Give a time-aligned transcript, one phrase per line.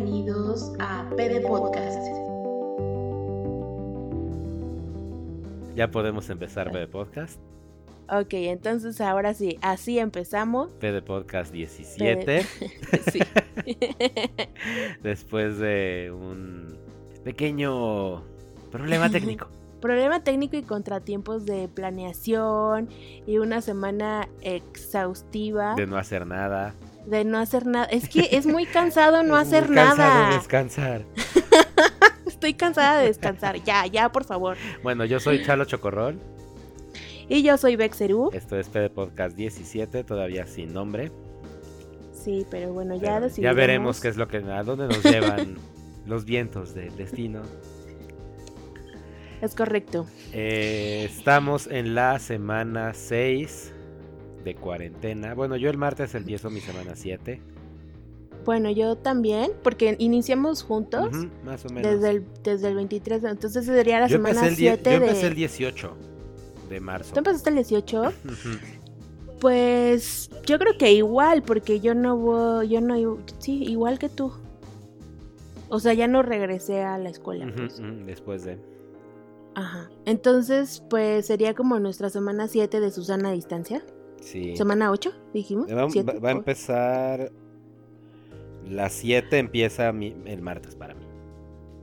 [0.00, 1.98] bienvenidos a PD Podcast.
[5.76, 7.38] Ya podemos empezar PD Podcast.
[8.08, 10.72] Ok, entonces ahora sí, así empezamos.
[10.80, 12.42] PD Podcast 17.
[13.12, 13.20] sí.
[15.02, 16.78] Después de un
[17.22, 18.22] pequeño
[18.70, 19.48] problema técnico.
[19.82, 22.88] Problema técnico y contratiempos de planeación
[23.26, 25.74] y una semana exhaustiva.
[25.74, 26.74] De no hacer nada.
[27.06, 27.86] De no hacer nada.
[27.86, 30.36] Es que es muy cansado no Es hacer muy cansado nada.
[30.36, 31.04] descansar.
[32.26, 33.62] Estoy cansada de descansar.
[33.64, 34.56] Ya, ya, por favor.
[34.82, 36.18] Bueno, yo soy Chalo Chocorrol.
[37.28, 38.30] Y yo soy Bexerú.
[38.32, 41.12] Esto es PD Podcast 17, todavía sin nombre.
[42.12, 45.56] Sí, pero bueno, ya Pero ya veremos qué es lo que a dónde nos llevan
[46.06, 47.42] los vientos del destino.
[49.40, 50.06] Es correcto.
[50.32, 53.72] Eh, estamos en la semana 6
[54.44, 55.34] de cuarentena.
[55.34, 57.40] Bueno, yo el martes empiezo mi semana 7.
[58.44, 61.10] Bueno, yo también, porque iniciamos juntos
[61.44, 61.92] más o menos.
[61.92, 64.90] desde, el, desde el 23, de- entonces sería la yo, semana empecé el die- 7
[64.90, 65.96] yo empecé el 18
[66.70, 67.12] de marzo.
[67.12, 68.00] ¿Tú empezaste el 18?
[68.00, 68.10] Ujú.
[69.40, 74.32] Pues yo creo que igual, porque yo no voy, yo no, sí, igual que tú.
[75.68, 77.50] O sea, ya no regresé a la escuela.
[77.56, 77.80] Pues.
[78.06, 78.58] Después de...
[79.54, 79.88] Ajá.
[80.04, 83.82] Entonces, pues sería como nuestra semana 7 de Susana a distancia.
[84.20, 84.56] Sí.
[84.56, 85.70] Semana 8, dijimos.
[85.70, 86.18] Va, va- ¿Siete?
[86.18, 87.32] va a empezar...
[88.68, 91.04] La 7 empieza mi- el martes para mí.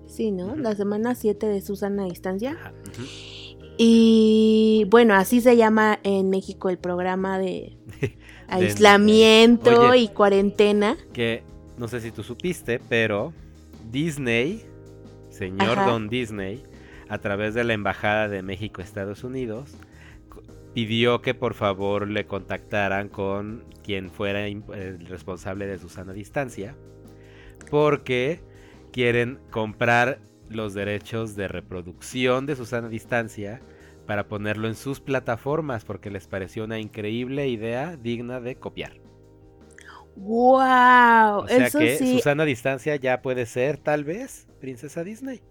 [0.06, 0.56] Sí, ¿no?
[0.56, 2.56] La semana 7 de Susana a distancia.
[3.78, 8.16] Y bueno, así se llama en México el programa de De-
[8.48, 10.00] aislamiento Oye.
[10.04, 10.98] y cuarentena.
[11.14, 11.44] Que
[11.78, 13.34] no sé si tú supiste, pero
[13.92, 14.64] Disney,
[15.30, 15.92] señor Ajá.
[15.92, 16.64] Don Disney,
[17.10, 19.76] a través de la Embajada de México Estados Unidos,
[20.78, 26.76] pidió que por favor le contactaran con quien fuera el responsable de Susana Distancia,
[27.72, 28.42] porque
[28.92, 30.20] quieren comprar
[30.50, 33.60] los derechos de reproducción de Susana Distancia
[34.06, 39.02] para ponerlo en sus plataformas, porque les pareció una increíble idea digna de copiar.
[40.16, 41.40] ¡Wow!
[41.40, 42.14] O sea Eso que sí.
[42.14, 45.42] Susana Distancia ya puede ser, tal vez, princesa Disney.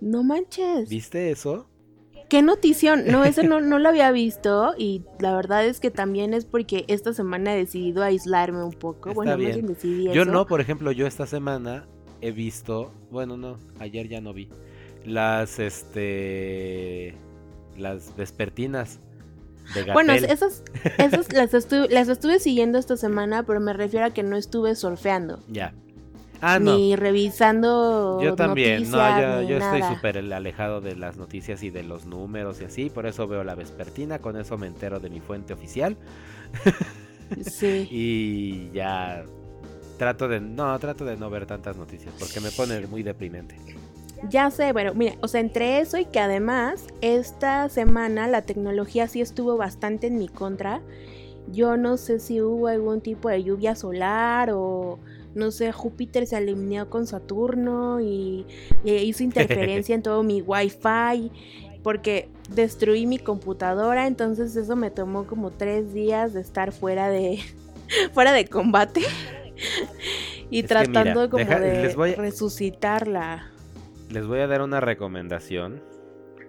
[0.00, 0.88] No manches.
[0.88, 1.70] ¿Viste eso?
[2.28, 3.04] ¡Qué notición!
[3.06, 6.84] No, eso no, no lo había visto y la verdad es que también es porque
[6.88, 9.08] esta semana he decidido aislarme un poco.
[9.10, 9.52] Está bueno, más bien.
[9.52, 10.30] bien decidí Yo eso.
[10.30, 11.86] no, por ejemplo, yo esta semana
[12.20, 14.48] he visto, bueno, no, ayer ya no vi,
[15.06, 17.14] las, este,
[17.78, 18.98] las vespertinas
[19.74, 19.90] de.
[19.92, 20.62] Bueno, esas,
[20.98, 24.74] esas las, estu- las estuve siguiendo esta semana, pero me refiero a que no estuve
[24.74, 25.38] surfeando.
[25.48, 25.72] Ya.
[26.40, 26.76] Ah, no.
[26.76, 32.06] Ni revisando Yo también, no, yo, estoy súper alejado de las noticias y de los
[32.06, 35.52] números y así, por eso veo la vespertina, con eso me entero de mi fuente
[35.52, 35.96] oficial
[37.44, 37.88] Sí.
[37.90, 39.24] y ya
[39.98, 43.56] trato de, no, trato de no ver tantas noticias porque me pone muy deprimente.
[44.28, 49.06] Ya sé, bueno, mira, o sea, entre eso y que además esta semana la tecnología
[49.06, 50.80] sí estuvo bastante en mi contra.
[51.52, 54.98] Yo no sé si hubo algún tipo de lluvia solar o
[55.34, 58.46] no sé, Júpiter se alineó con Saturno y,
[58.84, 61.30] y hizo interferencia en todo mi wifi
[61.82, 67.38] porque destruí mi computadora, entonces eso me tomó como tres días de estar fuera de
[68.12, 69.02] fuera de combate
[70.50, 73.50] y Es que mira, tratando como deja- de les voy a- resucitarla.
[74.10, 75.82] Les voy a dar una recomendación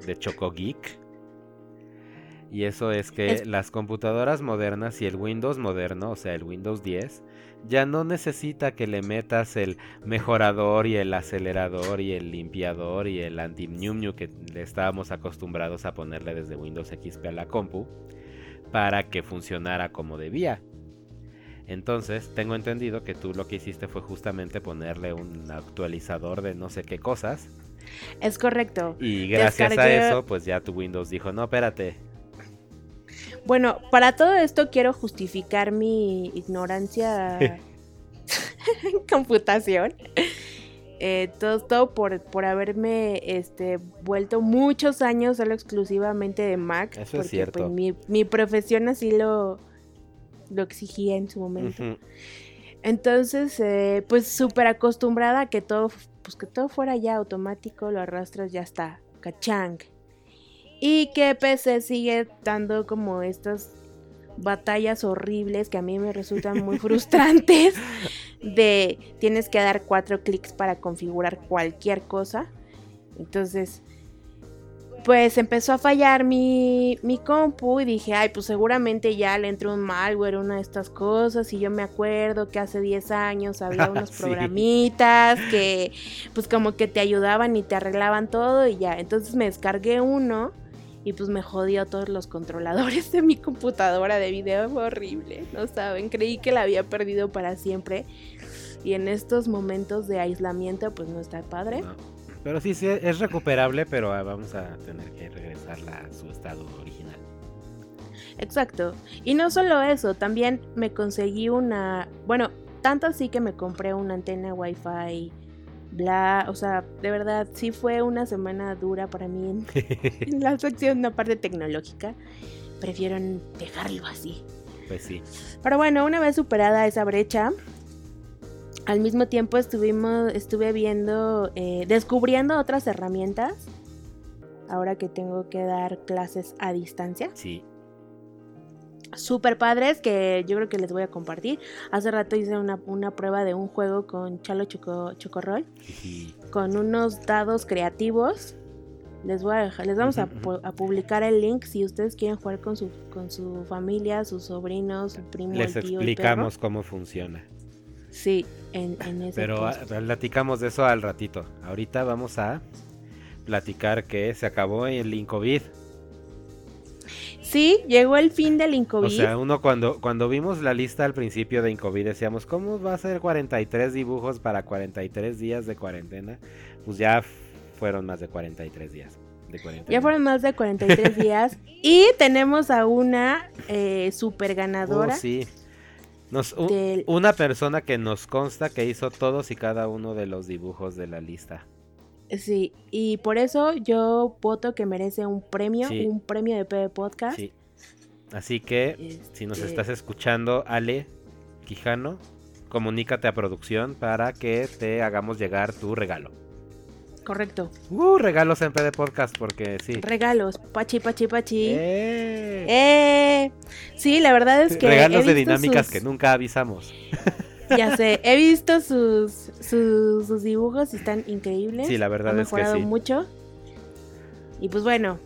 [0.05, 0.97] de Choco Geek.
[2.51, 6.43] Y eso es que Es- las computadoras modernas y el Windows moderno, o sea, el
[6.43, 7.21] Windows 10,
[7.67, 13.19] ya no necesita que le metas el mejorador y el acelerador y el limpiador y
[13.21, 17.87] el anti ñu que le estábamos acostumbrados a ponerle desde Windows XP a la compu
[18.71, 20.61] para que funcionara como debía.
[21.67, 26.69] Entonces, tengo entendido que tú lo que hiciste fue justamente ponerle un actualizador de no
[26.69, 27.47] sé qué cosas
[28.21, 28.95] Es correcto.
[28.99, 31.97] y gracias Descargué- a eso, pues ya tu Windows dijo, no, espérate.
[33.49, 37.59] Bueno, para todo esto quiero justificar mi ignorancia en
[39.09, 39.95] computación.
[40.99, 46.91] Eh, todo todo por, por haberme este, vuelto muchos años solo exclusivamente de Mac.
[46.91, 47.59] Eso es porque, cierto.
[47.61, 49.57] pues, mi, mi profesión así lo,
[50.51, 51.97] lo exigía en su momento.
[52.83, 55.89] Entonces, eh, pues súper acostumbrada a que todo,
[56.21, 59.79] pues que todo fuera ya automático, lo arrastras, ya está, cachang.
[60.79, 63.71] Y que PC sigue dando como estas
[64.37, 67.75] batallas horribles que a mí me resultan muy frustrantes
[68.41, 72.45] de tienes que dar cuatro clics para configurar cualquier cosa.
[73.17, 73.81] Entonces,
[75.03, 79.73] pues empezó a fallar mi, mi compu y dije, ay, pues seguramente ya le entró
[79.73, 81.51] un malware, una de estas cosas.
[81.51, 84.21] Y yo me acuerdo que hace 10 años había unos Sí.
[84.21, 85.91] programitas que
[86.33, 88.93] pues como que te ayudaban y te arreglaban todo y ya.
[88.99, 90.51] Entonces me descargué uno
[91.03, 94.69] y pues me jodió todos los controladores de mi computadora de video.
[94.69, 96.09] Fue horrible, no saben.
[96.09, 98.05] Creí que la había perdido para siempre.
[98.83, 101.81] Y en estos momentos de aislamiento pues no está padre.
[101.81, 101.95] No.
[102.43, 106.65] Pero sí, sí, es recuperable, pero ah, vamos a tener que regresarla a su estado
[106.79, 107.17] original.
[108.37, 108.93] Exacto.
[109.25, 114.13] Y no solo eso, también me conseguí una, bueno, tanto así que me compré una
[114.13, 115.33] antena Wi-Fi,
[115.91, 119.65] bla, o sea, de verdad sí fue una semana dura para mí en,
[120.33, 122.15] en la sección, la parte tecnológica.
[122.79, 123.17] Prefiero
[123.57, 124.43] dejarlo así.
[124.87, 125.21] Pues sí.
[125.61, 127.51] Pero bueno, una vez superada esa brecha,
[128.85, 133.67] al mismo tiempo estuvimos, estuve viendo, eh, descubriendo otras herramientas.
[134.67, 137.29] Ahora que tengo que dar clases a distancia.
[137.33, 137.63] Sí.
[139.15, 141.59] Super padres que yo creo que les voy a compartir.
[141.91, 145.65] Hace rato hice una, una prueba de un juego con Chalo Choco, Chocorrol,
[146.51, 148.55] con unos dados creativos.
[149.25, 152.77] Les voy a dejar, les vamos a, publicar el link si ustedes quieren jugar con
[152.77, 157.43] su, con su familia, sus sobrinos, su primo, Les el tío, el explicamos cómo funciona.
[158.11, 161.45] Sí, en, en ese Pero ah, platicamos de eso al ratito.
[161.63, 162.61] Ahorita vamos a
[163.45, 165.63] platicar que se acabó el Incovid.
[167.41, 169.07] Sí, llegó el fin del Incovid.
[169.07, 172.93] O sea, uno cuando, cuando vimos la lista al principio de Incovid decíamos, ¿cómo va
[172.93, 176.37] a ser 43 dibujos para 43 días de cuarentena?
[176.85, 177.23] Pues ya
[177.79, 179.17] fueron más de 43 días
[179.49, 179.91] de cuarentena.
[179.91, 181.57] ya fueron más de 43 días.
[181.81, 185.47] Y tenemos a una eh, super Oh, ganadora sí.
[186.31, 190.27] Nos, u- del una persona que nos consta que hizo todos y cada uno de
[190.27, 191.65] los dibujos de la lista.
[192.37, 196.05] Sí, y por eso yo voto que merece un premio, Sí.
[196.05, 197.37] un premio de PB Podcast.
[197.37, 197.51] Sí.
[198.31, 201.07] Así que Si nos Este, estás escuchando, Ale
[201.65, 202.19] Quijano,
[202.67, 206.31] comunícate a producción para que te hagamos llegar tu regalo.
[207.25, 207.69] Correcto.
[207.91, 209.93] Uh, regalos en PD Podcast, porque sí.
[210.01, 211.67] Regalos, pachi, pachi, pachi.
[211.71, 212.65] ¡Eh!
[212.67, 213.51] ¡Eh!
[213.95, 214.87] Sí, la verdad es que.
[214.87, 216.91] Regalos de dinámicas sus- que nunca avisamos.
[217.77, 221.87] Ya sé, he visto sus, sus, sus dibujos y están increíbles.
[221.87, 222.79] Sí, la verdad Han es que sí.
[222.79, 223.25] mucho.
[224.59, 225.19] Y pues bueno,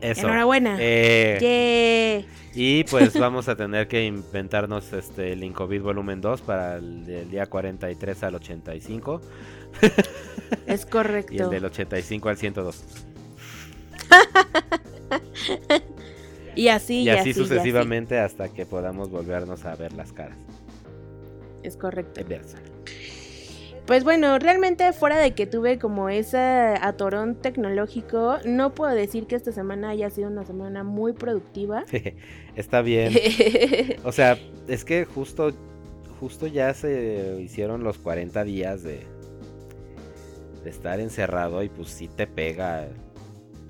[0.00, 0.22] Eso.
[0.26, 0.76] enhorabuena.
[0.80, 2.40] Eh, Yeah.
[2.52, 7.30] Y pues vamos a tener que inventarnos este el Incovid volumen 2 para el del
[7.30, 9.20] día 43 al 85
[10.66, 11.48] Es y el correcto.
[11.48, 12.84] del 85 al 102.
[16.56, 20.36] Y así, y, y así así, sucesivamente hasta que podamos volvernos a ver las caras.
[21.62, 22.22] Es correcto.
[22.26, 22.58] Versa.
[23.90, 29.34] Pues bueno, realmente fuera de que tuve como ese atorón tecnológico, no puedo decir que
[29.34, 31.84] esta semana haya sido una semana muy productiva.
[32.54, 33.12] Está bien.
[34.04, 35.50] O sea, es que justo,
[36.20, 39.00] justo ya se hicieron los 40 días de,
[40.62, 42.86] de estar encerrado y pues sí te pega.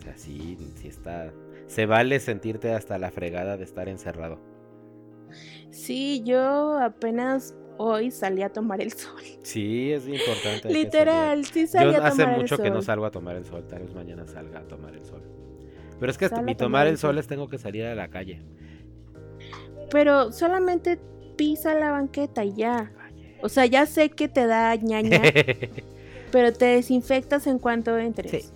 [0.00, 1.32] O sea, sí, sí está...
[1.66, 4.38] Se vale sentirte hasta la fregada de estar encerrado.
[5.70, 9.20] sí, yo apenas hoy salí a tomar el sol.
[9.42, 10.70] Sí, es importante.
[10.70, 12.84] Literal, sí salí Yo a hace tomar mucho el que no sol.
[12.84, 13.64] salgo a tomar el sol.
[13.66, 15.22] Tal vez mañana salga a tomar el sol.
[15.98, 17.18] Pero es que Sal a mi tomar el sol sol.
[17.18, 18.42] es tengo que salir a la calle.
[19.90, 20.98] Pero solamente
[21.36, 22.92] pisa la banqueta y ya.
[23.42, 25.22] O sea, ya sé que te da ñaña,
[26.32, 28.30] pero te desinfectas en cuanto entres.
[28.30, 28.50] Sí.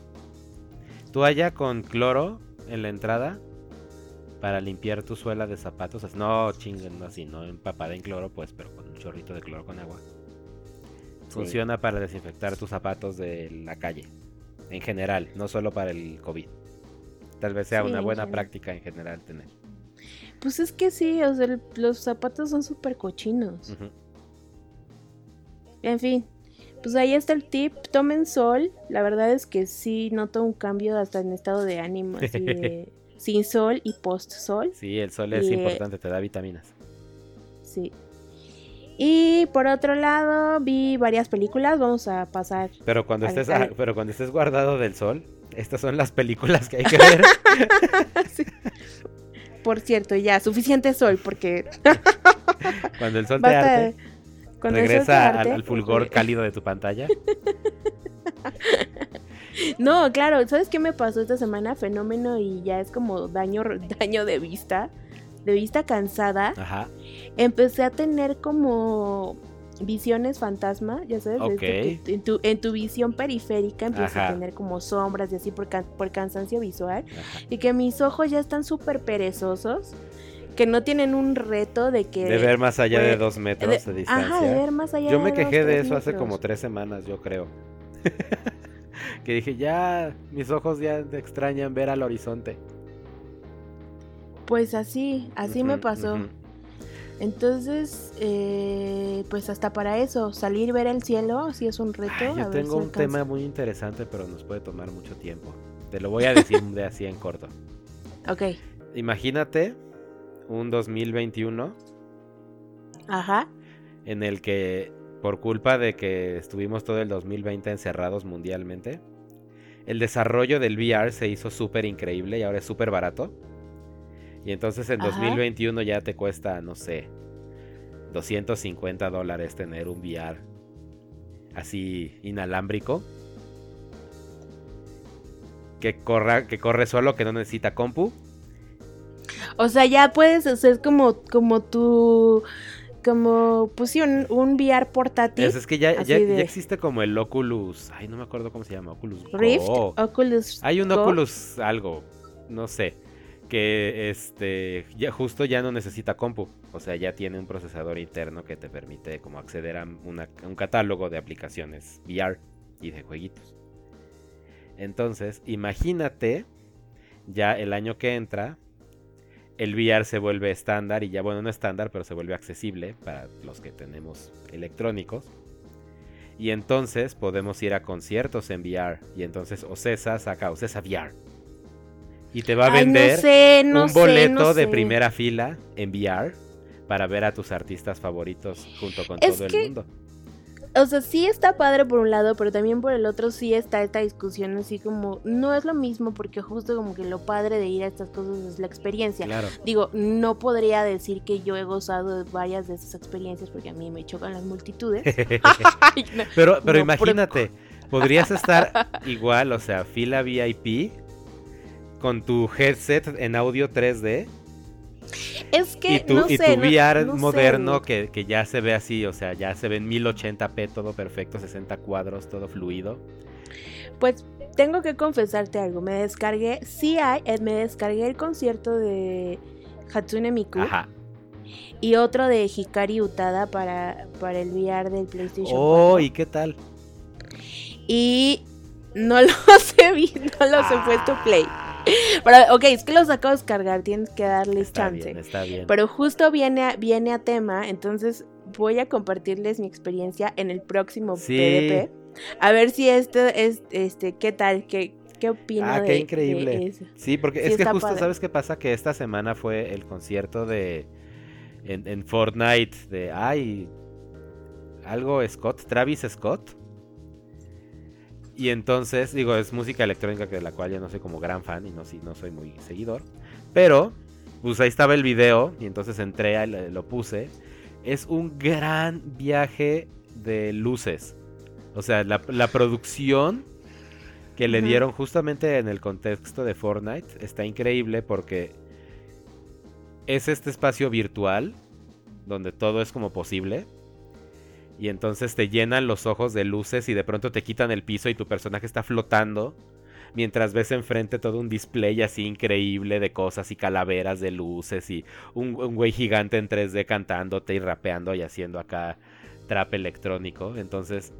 [1.12, 3.38] Toalla con cloro en la entrada
[4.44, 6.04] para limpiar tu suela de zapatos.
[6.04, 9.64] Así- No chinguen así, no empapada en cloro, pues, pero con un chorrito de cloro
[9.64, 9.98] con agua.
[11.30, 14.04] Funciona para desinfectar tus zapatos de la calle.
[14.68, 16.44] En general, no solo para el COVID.
[17.40, 19.46] Tal vez sea Sí, una en buena práctica en general tener.
[20.40, 23.74] Pues es que sí, o sea, el- los zapatos son súper cochinos.
[25.80, 26.26] En fin,
[26.82, 27.72] pues ahí está el tip.
[27.90, 28.72] Tomen sol.
[28.90, 32.92] La verdad es que sí noto un cambio hasta en estado de ánimo, así de
[33.24, 34.70] sin sol y post sol.
[34.74, 36.66] Sí, el sol es Y, eh, importante, te da vitaminas.
[37.62, 37.90] Sí.
[38.98, 41.78] Y por otro lado, vi varias películas.
[41.78, 42.70] Vamos a pasar.
[42.84, 45.24] Pero cuando estés, ah, pero cuando estés guardado del sol,
[45.56, 47.22] estas son las películas que hay que ver.
[48.30, 48.44] Sí.
[49.62, 51.64] Por cierto, ya, suficiente sol, porque
[52.98, 53.82] cuando el sol te arte.
[53.82, 53.94] de-
[54.60, 57.08] cuando el sol te Regresa al, fulgor porque- cálido de tu pantalla.
[59.78, 61.74] No, claro, ¿sabes qué me pasó esta semana?
[61.74, 63.62] Fenómeno y ya es como daño,
[64.00, 64.90] daño de vista,
[65.44, 66.54] de vista cansada.
[66.56, 66.88] Ajá.
[67.36, 69.36] Empecé a tener como
[69.80, 71.58] visiones fantasma, ya sabes, de Ok.
[71.60, 75.68] que en, tu, en tu visión periférica empiezas a tener como sombras y así por,
[75.68, 77.04] can- por cansancio visual.
[77.10, 77.40] Ajá.
[77.50, 79.92] Y que mis ojos ya están súper perezosos,
[80.54, 82.24] que no tienen un reto de que...
[82.24, 84.36] De ver más allá de dos metros de, de- distancia.
[84.36, 87.04] Ajá, de ver más allá Yo de me quejé de eso hace como tres semanas,
[87.04, 87.48] yo creo.
[89.24, 92.56] Que dije, ya, mis ojos ya extrañan ver al horizonte.
[94.46, 96.18] Pues así, así me pasó.
[97.20, 102.12] Entonces, eh, pues hasta para eso, salir ver el cielo, sí es un reto.
[102.18, 105.14] Ay, a yo ver tengo si un tema muy interesante, pero nos puede tomar mucho
[105.16, 105.54] tiempo.
[105.90, 107.48] Te lo voy a decir de así en corto.
[108.28, 108.42] Ok,
[108.94, 109.74] Imagínate
[110.48, 111.74] un 2021
[113.08, 113.48] ajá,
[114.04, 119.00] en el que, por culpa de que estuvimos todo el 2020 encerrados mundialmente,
[119.86, 123.32] el desarrollo del VR se hizo súper increíble y ahora es súper barato.
[124.44, 125.10] Y entonces en Ajá.
[125.10, 127.08] 2021 ya te cuesta, no sé,
[128.12, 130.38] 250 dólares tener un VR
[131.54, 133.02] así inalámbrico.
[135.80, 138.12] Que, corra, que corre solo, que no necesita compu.
[139.56, 142.42] O sea, ya puedes hacer como, como tu,
[143.04, 145.44] como, pues sí, un, un VR portátil.
[145.44, 147.90] Es, es que ya, ya, ya existe como el Oculus.
[147.92, 148.92] Ay, no me acuerdo cómo se llama.
[148.92, 149.94] Oculus Rift, Go.
[149.96, 150.60] Oculus.
[150.64, 151.02] Hay un Go.
[151.02, 152.02] Oculus algo,
[152.48, 152.96] no sé,
[153.48, 158.42] que este ya justo ya no necesita compu, o sea, ya tiene un procesador interno
[158.44, 162.38] que te permite como acceder a una- a un catálogo de aplicaciones VR
[162.80, 163.54] y de jueguitos.
[164.76, 166.46] Entonces, imagínate
[167.26, 168.58] ya el año que entra
[169.58, 173.28] el VR se vuelve estándar y ya bueno, no estándar, pero se vuelve accesible para
[173.44, 175.24] los que tenemos electrónicos.
[176.38, 178.98] Y entonces podemos ir a conciertos en VR.
[179.16, 181.12] Y entonces Ocesa saca Ocesa VR.
[182.32, 185.10] Y te va a Ay, vender no sé, no un sé, boleto no de primera
[185.12, 186.32] fila en VR
[186.88, 189.86] para ver a tus artistas favoritos junto con Es todo que- el mundo.
[190.76, 193.82] O sea, sí está padre por un lado, pero también por el otro sí está
[193.82, 197.66] esta discusión así como, no es lo mismo porque justo como que lo padre de
[197.66, 199.26] ir a estas cosas es la experiencia.
[199.26, 199.48] Claro.
[199.64, 203.72] Digo, no podría decir que yo he gozado de varias de esas experiencias porque a
[203.72, 205.02] mí me chocan las multitudes.
[205.80, 206.24] Ay, no.
[206.34, 207.52] pero pero No, imagínate,
[207.88, 210.92] podrías estar igual, o sea, fila VIP
[212.00, 214.26] con tu headset en audio 3D
[215.52, 218.60] Es que y tu, no y sé, tu VR no moderno que, que ya se
[218.60, 222.98] ve así, o sea, ya se ve en 1080p, todo perfecto, 60 cuadros, todo fluido.
[223.98, 224.24] Pues
[224.56, 229.38] tengo que confesarte algo, me descargué, sí hay, eh, me descargué el concierto de
[229.92, 230.88] Hatsune Miku Ajá.
[231.80, 236.00] y otro de Hikari Utada para, para el VR del PlayStation Oh, 4.
[236.00, 236.56] ¿y qué tal?
[237.86, 238.42] Y
[238.94, 241.44] no los he visto, no los he puesto play.
[242.24, 245.04] Pero, ok, es que los acabo de descargar, tienes que darles Está chance.
[245.04, 245.66] bien, está bien.
[245.66, 248.24] Pero justo viene a, viene a tema, entonces
[248.56, 251.36] voy a compartirles mi experiencia en el próximo Sí.
[251.36, 251.90] PDP.
[252.40, 254.66] A ver si este es, este, ¿qué tal?
[254.66, 256.66] ¿Qué, qué opina Ah, qué de increíble.
[256.66, 256.84] eso?
[256.94, 257.98] Sí, porque Sí es que justo, padre.
[257.98, 258.58] ¿sabes qué pasa?
[258.58, 260.86] Que esta semana fue el concierto de.
[261.64, 263.10] En, en Fortnite de.
[263.12, 263.68] Ay.
[264.84, 266.56] Algo Scott, Travis Scott.
[268.36, 271.44] Y entonces, digo, es música electrónica que de la cual yo no soy como gran
[271.44, 273.02] fan y no, sí, no soy muy seguidor.
[273.52, 273.92] Pero,
[274.42, 277.28] pues ahí estaba el video y entonces entré, a- lo puse.
[277.84, 279.88] Es un gran viaje
[280.22, 281.14] de luces.
[281.76, 283.44] O sea, la, la producción
[284.36, 288.50] que le dieron justamente en el contexto de Fortnite está increíble porque
[290.06, 291.54] es este espacio virtual
[292.26, 293.66] donde todo es como posible.
[294.78, 298.08] Y entonces te llenan los ojos de luces y de pronto te quitan el piso
[298.08, 299.54] y tu personaje está flotando.
[300.14, 305.04] Mientras ves enfrente todo un display así increíble de cosas y calaveras de luces y
[305.34, 308.96] un, güey gigante en 3D cantándote y rapeando y haciendo acá
[309.48, 310.56] trap electrónico.
[310.56, 311.12] Entonces,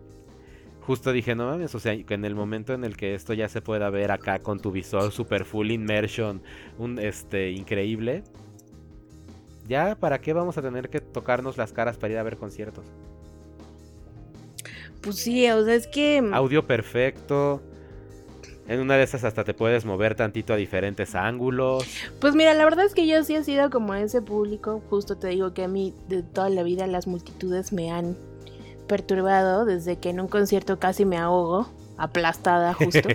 [0.81, 3.49] justo dije, no mames, o sea, que en el momento en el que esto ya
[3.49, 6.41] se pueda ver acá con tu visor super full immersion,
[6.79, 8.23] un este increíble.
[9.67, 12.85] Ya, ¿para qué vamos a tener que tocarnos las caras para ir a ver conciertos?
[15.05, 16.23] Pues sí, o sea, es que...
[16.33, 17.61] Audio perfecto.
[18.67, 21.85] En una de esas hasta te puedes mover tantito a diferentes ángulos.
[22.19, 24.83] Pues mira, la verdad es que yo sí he sido como ese público.
[24.89, 28.17] Justo te digo que a mí de toda la vida las multitudes me han
[28.87, 31.69] perturbado desde que en un concierto casi me ahogo,
[31.99, 33.09] aplastada justo.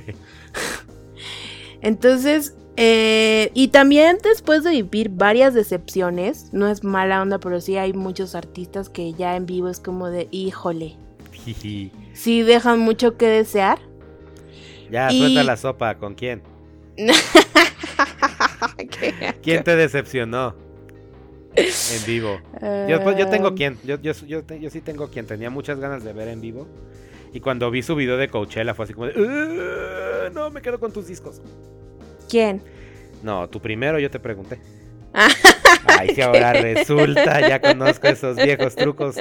[1.82, 7.78] Entonces, eh, y también después de vivir varias decepciones, no es mala onda, pero sí
[7.78, 10.96] hay muchos artistas que ya en vivo es como de, híjole.
[12.14, 13.80] Sí dejan mucho que desear.
[14.92, 15.96] ya, Y- suelta la sopa.
[15.98, 16.42] ¿Con quién?
[19.42, 20.56] ¿Quién te decepcionó?
[21.56, 22.40] En vivo.
[22.88, 26.04] Yo, pues, yo tengo Ah, quien, yo, yo, yo, sí tengo quien tenía muchas ganas
[26.04, 26.68] de ver en vivo.
[27.34, 30.80] Y cuando vi su video de Coachella fue así como de, "Uh, no, me quedo
[30.80, 31.42] con tus discos.
[32.30, 32.62] ¿Quién?
[33.24, 34.60] No, tú primero yo te pregunté.
[35.86, 39.16] Ay, que ahora resulta, ya conozco esos viejos trucos.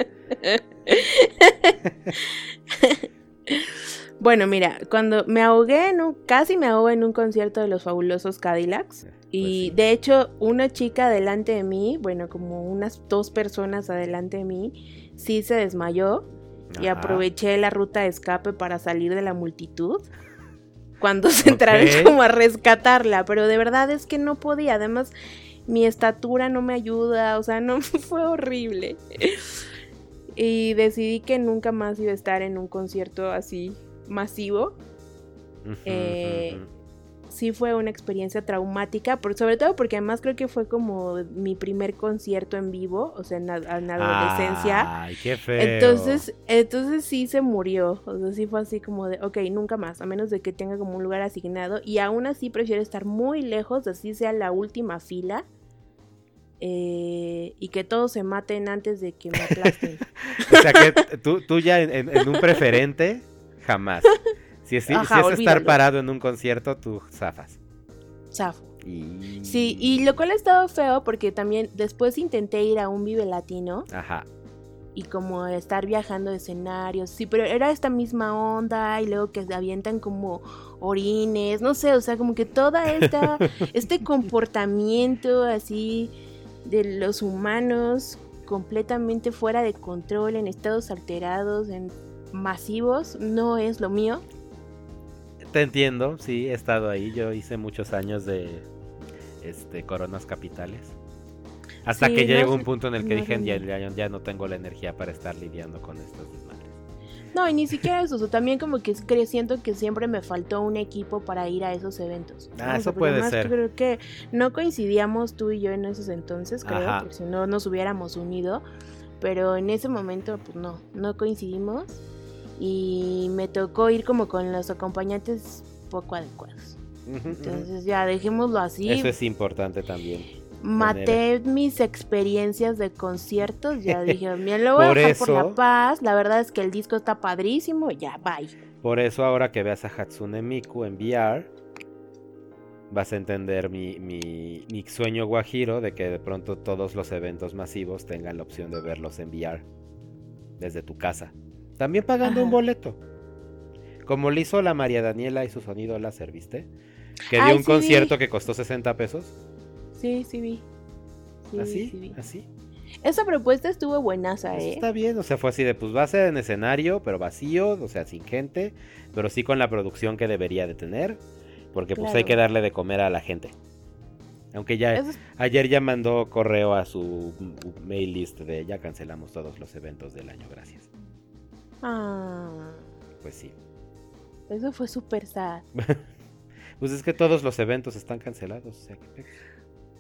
[4.21, 7.85] Bueno, mira, cuando me ahogué en un, casi me ahogué en un concierto de los
[7.85, 9.07] fabulosos Cadillacs.
[9.31, 9.73] Y sí.
[9.77, 15.13] de hecho, una chica delante de mí, bueno, como unas dos personas adelante de mí,
[15.17, 16.25] sí se desmayó.
[16.81, 20.03] Y aproveché la ruta de escape para salir de la multitud.
[21.01, 23.25] Cuando se entraron como a rescatarla.
[23.25, 24.75] Pero de verdad es que no podía.
[24.75, 25.13] Además,
[25.69, 27.39] mi estatura no me ayuda.
[27.39, 28.97] O sea, no fue horrible.
[30.35, 33.73] Y decidí que nunca más iba a estar en un concierto así
[34.09, 34.73] masivo.
[35.85, 36.59] Eh.
[37.29, 41.55] Sí fue una experiencia traumática, por, sobre todo porque además creo que fue como mi
[41.55, 45.03] primer concierto en vivo, o sea, en, la- en adolescencia.
[45.03, 45.61] Ay, qué feo.
[45.61, 48.01] Entonces, entonces sí se murió.
[48.07, 50.79] O sea, sí fue así como de, ok, nunca más, a menos de que tenga
[50.79, 51.81] como un lugar asignado.
[51.85, 55.45] Y aún así prefiero estar muy lejos, así sea la última fila.
[56.61, 59.99] Eh, y que todos se maten antes de que me aplasten.
[60.53, 63.23] O sea que tú, tú ya en, un preferente,
[63.67, 64.03] jamás.
[64.65, 67.59] Si es, Ajá, si es estar parado en un concierto, tú zafas.
[68.33, 68.63] Zafo.
[68.85, 69.41] Y...
[69.45, 73.25] Sí, y lo cual ha estado feo porque también después intenté ir a un Vive
[73.25, 74.25] Latino Ajá.
[74.95, 79.45] y como estar viajando de escenarios, sí, pero era esta misma onda y luego que
[79.45, 80.43] se avientan como
[80.81, 83.39] orines, no sé, o sea, como que toda esta,
[83.75, 86.11] este comportamiento así
[86.69, 91.91] de los humanos completamente fuera de control, en estados alterados, en
[92.33, 94.21] masivos, no es lo mío.
[95.53, 97.13] Te entiendo, sí, he estado ahí.
[97.15, 98.61] Yo hice muchos años de
[99.43, 100.81] este coronas capitales.
[101.85, 103.45] Hasta Sí, que no llegó un punto en el que no dije, sé.
[103.45, 106.48] ya, ya- ya no tengo la energía para estar lidiando con estos desmadres.
[107.35, 108.95] No, y ni siquiera eso, o sea, también como que
[109.27, 112.51] siento que siempre me faltó un equipo para ir a esos eventos.
[112.59, 113.49] Ah, eso puede además ser.
[113.49, 113.99] Creo que
[114.33, 117.01] no coincidíamos tú y yo en esos entonces, creo, Ajá.
[117.01, 118.63] porque si no nos hubiéramos unido,
[119.21, 121.85] pero en ese momento pues no, no coincidimos
[122.61, 126.77] y me tocó ir como con los acompañantes poco adecuados.
[127.07, 128.91] Entonces ya dejémoslo así.
[128.91, 130.23] Eso es importante también.
[130.63, 135.55] Maté mis experiencias de conciertos, ya dije, mira, lo voy a Por dejar por la
[135.55, 138.49] paz, la verdad es que el disco está padrísimo, ya, bye.
[138.83, 141.51] Por eso ahora que veas a Hatsune Miku en VR,
[142.91, 147.55] vas a entender mi, mi, mi sueño guajiro de que de pronto todos los eventos
[147.55, 149.63] masivos tengan la opción de verlos en VR
[150.59, 151.33] desde tu casa.
[151.77, 152.99] También pagando un boleto.
[154.05, 156.67] Como lo hizo la María Daniela y su sonido láser, ¿viste?
[157.31, 159.48] Que dio Ay, un sí concierto que costó 60 pesos.
[160.01, 160.61] Sí, sí vi.
[161.51, 161.89] Sí, ¿Así?
[161.91, 162.13] sí vi.
[162.17, 162.45] ¿Así?
[163.03, 164.73] Esa propuesta estuvo buenaza, Eso ¿eh?
[164.73, 167.71] está bien, o sea, fue así de, pues va a ser en escenario, pero vacío,
[167.73, 168.73] o sea, sin gente,
[169.15, 171.19] pero sí con la producción que debería de tener,
[171.75, 173.51] porque pues hay que darle de comer a la gente.
[174.55, 177.35] Aunque ya es- ayer ya mandó correo a su
[177.87, 180.89] mail list de ya cancelamos todos los eventos del año, gracias.
[181.83, 182.71] Ah,
[183.23, 183.51] Pues sí.
[184.49, 185.63] eso fue súper sad.
[186.79, 189.29] Pues es que todos los eventos están cancelados, o sea, qué pex.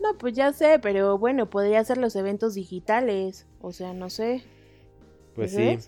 [0.00, 3.46] No, pues ya sé, pero bueno, podría ser los eventos digitales.
[3.60, 4.42] O sea, no sé.
[5.34, 5.78] Pues sí.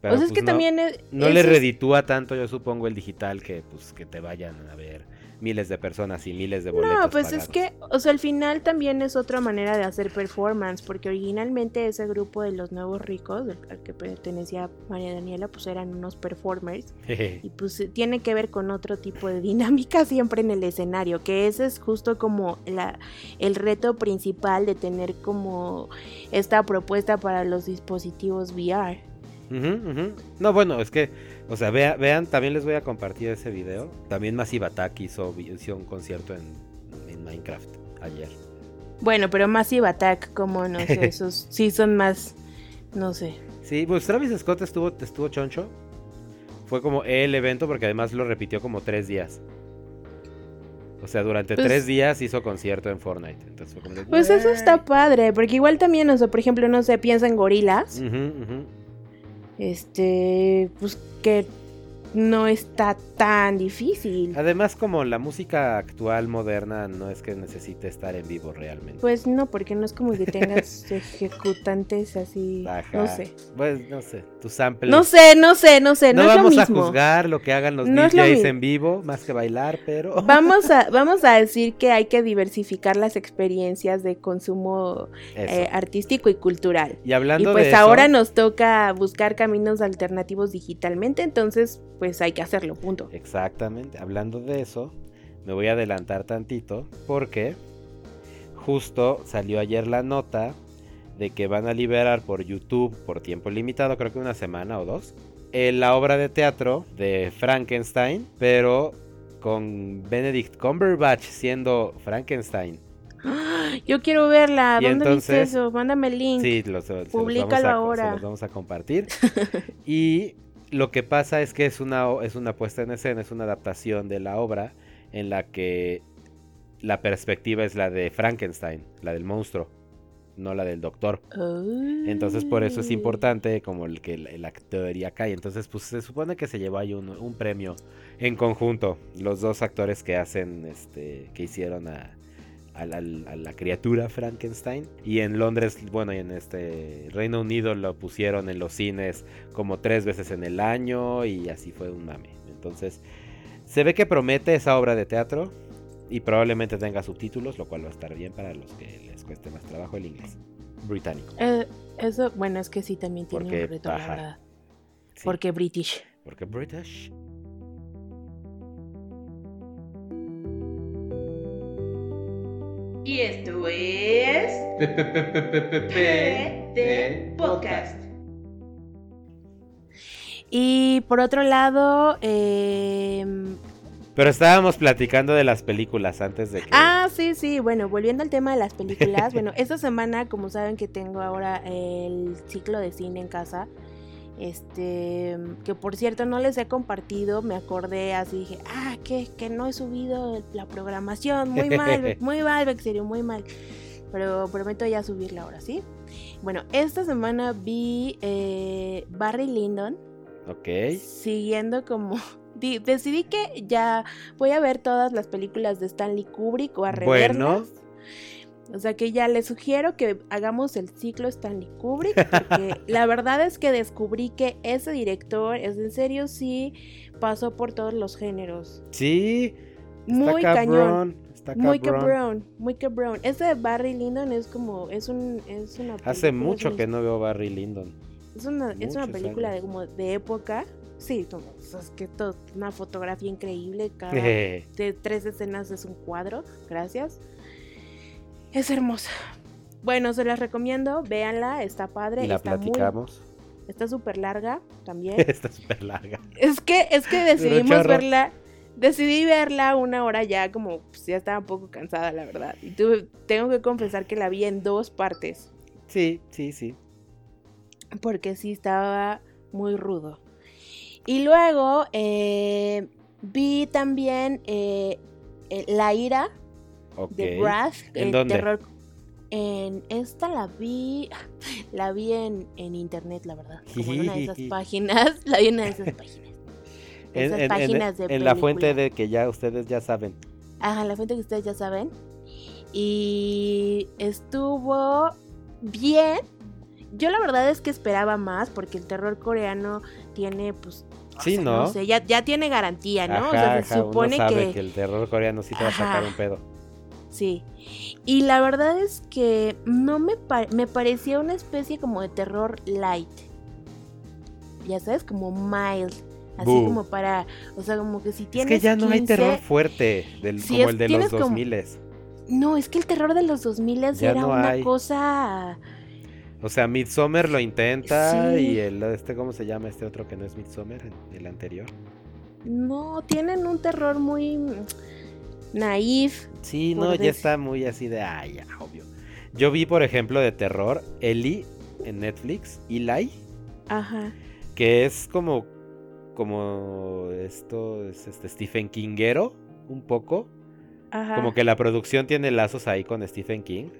[0.00, 2.86] Pero, o sea, es pues, que no- también es, No le reditúa tanto, yo supongo,
[2.86, 5.04] el digital que pues que te vayan a ver
[5.40, 6.98] miles de personas y miles de boletos.
[6.98, 10.82] No, pues es que, o sea, al final también es otra manera de hacer performance,
[10.82, 15.94] porque originalmente ese grupo de los nuevos ricos, al que pertenecía María Daniela, pues eran
[15.94, 16.94] unos performers.
[17.42, 21.22] Y pues eh, tiene que ver con otro tipo de dinámica siempre en el escenario,
[21.22, 22.98] que ese es justo como la,
[23.38, 25.88] el reto principal de tener como
[26.32, 29.10] esta propuesta para los dispositivos VR.
[30.38, 31.10] No, bueno, es que,
[31.50, 33.90] o sea, vea- vean, también les voy a compartir ese video.
[34.08, 36.40] También Massive Attack hizo, hizo un concierto en,
[37.08, 37.68] en Minecraft
[38.00, 38.28] ayer.
[39.02, 42.34] Bueno, pero Massive Attack, como no sé, esos sí son más,
[42.94, 43.34] no sé.
[43.62, 45.68] Sí, pues Travis Scott estuvo, estuvo choncho.
[46.66, 49.40] Fue como el evento porque además lo repitió como tres días.
[51.02, 53.38] O sea, durante Pues- tres días hizo concierto en Fortnite.
[53.48, 56.68] Entonces fue como de, Pues eso está padre, porque igual también, o sea, por ejemplo,
[56.68, 57.96] no sé, piensa en gorilas.
[58.00, 58.64] Ujú, ujú.
[59.60, 61.44] Este, pues que
[62.14, 64.34] no está tan difícil.
[64.36, 69.00] Además, como la música actual moderna no es que necesite estar en vivo realmente.
[69.00, 72.64] Pues no, porque no es como que tengas ejecutantes así.
[72.66, 72.88] Ajá.
[72.92, 73.32] No sé.
[73.56, 74.90] Pues no sé, tu sample.
[74.90, 76.12] No sé, no sé, no sé.
[76.12, 78.44] No, No, es lo vamos a juzgar lo que hagan los No es lo DJs
[78.44, 80.22] en vivo, más que bailar, pero.
[80.30, 86.28] Vamos a, vamos a decir que hay que diversificar las experiencias de consumo eh, artístico
[86.28, 86.98] y cultural.
[87.04, 92.20] y hablando Y pues de eso, ahora nos toca buscar caminos alternativos digitalmente, entonces pues
[92.20, 93.08] hay que hacerlo, punto.
[93.12, 94.90] Exactamente, hablando de eso,
[95.46, 97.54] me voy a adelantar tantito porque
[98.56, 100.54] justo salió ayer la nota
[101.18, 104.84] de que van a liberar por YouTube por tiempo limitado, creo que una semana o
[104.84, 105.14] dos,
[105.52, 108.92] eh, la obra de teatro de Frankenstein, pero
[109.40, 112.78] con Benedict Cumberbatch siendo Frankenstein.
[113.86, 115.70] Yo quiero verla, ¿dónde entonces- viste eso?
[115.70, 116.40] Mándame el link.
[116.40, 118.04] Sí, los, se los vamos Públicalo a- ahora.
[118.06, 119.06] se los vamos a compartir.
[119.86, 120.34] y
[120.70, 124.08] lo que pasa es que es una, es una puesta en escena, es una adaptación
[124.08, 124.72] de la obra
[125.12, 126.02] en la que
[126.80, 129.68] la perspectiva es la de Frankenstein, la del monstruo,
[130.36, 131.20] no la del doctor.
[132.06, 135.28] Entonces por eso es importante como el que el, el actor y acá.
[135.28, 137.76] Y entonces pues se supone que se llevó ahí un, un premio
[138.18, 138.96] en conjunto.
[139.18, 142.16] Los dos actores que hacen, este, que hicieron a,
[142.80, 144.86] a la, a la criatura Frankenstein.
[145.04, 149.78] Y en Londres, bueno, y en este Reino Unido lo pusieron en los cines como
[149.78, 152.30] tres veces en el año y así fue un mame.
[152.48, 153.00] Entonces
[153.66, 155.52] se ve que promete esa obra de teatro.
[156.12, 159.48] Y probablemente tenga subtítulos, lo cual va a estar bien para los que les cueste
[159.48, 160.36] más trabajo el inglés
[160.88, 161.32] británico.
[161.38, 164.38] Eh, eso, bueno, es que sí también tiene Porque, un reto, la verdad.
[165.14, 166.02] Sí, Porque British.
[166.24, 167.12] porque British.
[173.04, 174.52] Y esto es
[175.88, 177.96] PD Podcast.
[180.50, 183.24] Y por otro lado, eh,
[184.14, 186.68] Pero estábamos platicando de las películas antes de que.
[186.72, 187.58] Ah, sí, sí.
[187.60, 189.32] Bueno, volviendo al tema de las películas.
[189.34, 193.66] bueno, esta semana, como saben que tengo ahora el ciclo de cine en casa.
[194.38, 199.50] Este, que por cierto no les he compartido, me acordé así, dije, ah, que, que
[199.50, 203.44] no he subido la programación, muy mal, muy mal, Vexerio, muy mal.
[204.12, 205.82] Pero prometo ya subirla ahora, ¿sí?
[206.42, 209.96] Bueno, esta semana vi eh, Barry Lyndon,
[210.48, 210.96] Ok.
[210.98, 212.16] siguiendo como
[212.54, 214.04] decidí que ya
[214.36, 217.64] voy a ver todas las películas de Stanley Kubrick o a Bueno.
[218.72, 223.44] O sea que ya les sugiero que hagamos el ciclo Stanley Kubrick porque la verdad
[223.44, 226.74] es que descubrí que ese director es en serio sí
[227.20, 228.82] pasó por todos los géneros.
[228.92, 229.54] Sí.
[230.06, 230.66] Está Muy cañón.
[230.66, 231.16] cabrón.
[231.34, 232.00] Está Muy cabrón.
[232.00, 233.18] cabrón, muy cabrón.
[233.22, 236.86] Ese de Barry Lyndon es como es un es una Hace película, mucho es que
[236.86, 237.92] no veo Barry Lyndon.
[238.36, 240.64] es una, es una película de como de época.
[240.98, 241.26] Sí,
[241.58, 243.90] es que todo, una fotografía increíble.
[243.96, 246.44] Cada de tres escenas es un cuadro.
[246.68, 247.18] Gracias.
[248.52, 249.10] Es hermosa.
[249.82, 251.02] Bueno, se las recomiendo.
[251.02, 252.24] Véanla, está padre.
[252.24, 253.22] y la está muy- platicamos.
[253.68, 255.14] está súper larga también.
[255.28, 256.20] Está súper larga.
[256.36, 258.32] es que, es que decidimos verla.
[258.76, 262.54] Decidí verla una hora ya, como pues, ya estaba un poco cansada, la verdad.
[262.62, 265.52] Y tuve- tengo que confesar que la vi en dos partes.
[265.86, 266.74] Sí, sí, sí.
[268.00, 269.20] porque sí estaba
[269.52, 270.20] muy rudo.
[271.06, 272.86] Y luego eh,
[273.22, 274.98] vi también eh,
[275.50, 276.28] eh, La ira
[276.96, 277.10] Ok.
[277.12, 277.74] de Wrath.
[277.94, 278.34] ¿En el dónde?
[278.34, 278.60] terror.
[279.32, 281.08] En esta la vi,
[281.72, 283.60] la vi en, en internet, la verdad.
[283.74, 286.28] Como en una de esas páginas, la vi en una de esas páginas.
[287.12, 290.14] En, Esas en- en- páginas de en la fuente de que ya ustedes ya saben.
[290.60, 291.90] Ajá, la fuente que ustedes ya saben.
[292.72, 295.10] Y estuvo
[295.60, 296.18] bien.
[296.92, 299.80] Yo la verdad es que esperaba más porque el terror coreano
[300.14, 300.84] tiene, pues...
[301.16, 301.66] o Sí, sea, ¿no?
[301.68, 303.14] sé, ya, ya tiene garantía, ¿no?
[303.14, 304.52] Ajá, o sea, se ajá, uno supone sabe que...
[304.54, 304.60] que...
[304.60, 306.08] el terror coreano sí te va a sacar Ajá.
[306.08, 306.38] un pedo.
[307.10, 307.42] Sí.
[308.06, 310.14] Y la verdad es que no me,
[310.54, 313.08] me parecía una especie como de terror light.
[314.66, 315.92] Ya sabes, como mild.
[316.38, 317.26] Así como para...
[317.56, 320.40] O sea, como que si Es tienes que ya no hay 15 terror fuerte del,
[320.42, 321.64] como es- el de los como- 2000
[322.28, 324.62] No, es que el terror de los 2000 Ya era no una hay.
[324.62, 325.58] cosa...
[326.42, 328.40] O sea, Midsommar lo intenta Sí.
[328.40, 330.80] y el este ¿cómo se llama este otro que no es Midsommar,
[331.12, 331.66] el anterior?
[332.46, 334.38] No, tienen un terror muy
[335.52, 336.28] naif.
[336.42, 338.84] Sí, no, ya está muy así de ay, ya, obvio.
[339.32, 341.46] Yo vi, por ejemplo, de terror Eli
[341.84, 343.10] en Netflix, Eli,
[343.68, 344.12] Ajá.
[344.54, 345.46] que es como
[346.14, 349.34] como esto es este Stephen Kingero
[349.68, 350.28] un poco,
[350.90, 351.14] Ajá.
[351.14, 353.70] como que la producción tiene lazos ahí con Stephen King.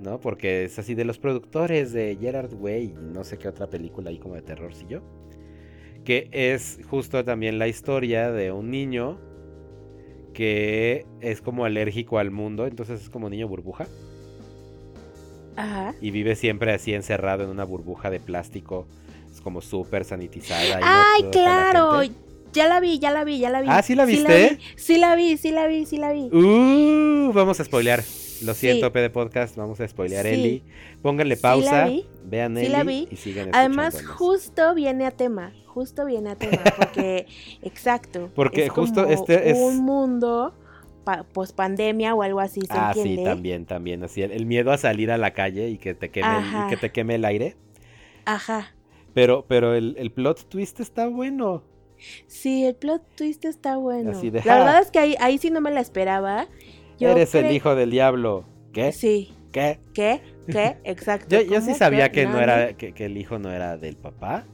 [0.00, 0.20] ¿No?
[0.20, 4.10] Porque es así de los productores de Gerard Way y no sé qué otra película
[4.10, 5.00] ahí como de terror, si yo.
[6.04, 9.18] que es justo también la historia de un niño
[10.38, 13.88] que es como alérgico al mundo, entonces es como niño burbuja.
[15.56, 15.96] Ajá.
[16.00, 18.86] Y vive siempre así encerrado en una burbuja de plástico.
[19.32, 20.78] Es como súper sanitizada.
[20.78, 22.02] y Ay, la claro.
[22.52, 23.66] Ya la vi, ya la vi, ya la vi.
[23.68, 24.12] Ah, ¿sí la vi.
[24.12, 24.60] viste?
[24.76, 26.30] Sí la vi, sí la vi, sí la vi.
[26.30, 28.04] Uh, vamos a spoilear.
[28.42, 28.60] Lo Sí.
[28.60, 30.32] siento, PD Podcast, vamos a spoilear Sí.
[30.34, 30.62] Eli.
[31.02, 31.88] Pónganle Sí pausa,
[32.24, 33.08] vean Sí Eli la vi.
[33.10, 37.26] y sigan Además, justo viene a tema, justo viene a tema, porque,
[37.62, 38.30] exacto.
[38.34, 40.54] Porque es justo como este es- Un mundo
[41.32, 44.04] post pandemia o algo así, ¿se Ah, sí, también, también.
[44.04, 46.68] Así, el, el miedo a salir a la calle y que te queme, el- y
[46.68, 47.56] que te queme el aire.
[48.26, 48.74] Ajá.
[49.14, 51.62] Pero, pero el, el plot twist está bueno.
[52.26, 54.10] Sí, el plot twist está bueno.
[54.12, 56.46] Así de, la verdad es que ahí, ahí sí no me la esperaba.
[56.98, 58.44] Yo Eres el hijo del diablo.
[58.72, 58.92] ¿Qué?
[58.92, 59.32] Sí.
[59.52, 59.80] ¿Qué?
[59.94, 60.20] ¿Qué?
[60.50, 60.76] ¿Qué?
[60.84, 61.28] Exacto.
[61.28, 64.44] Yo, yo sí sabía que no era, que, que el hijo no era del papá.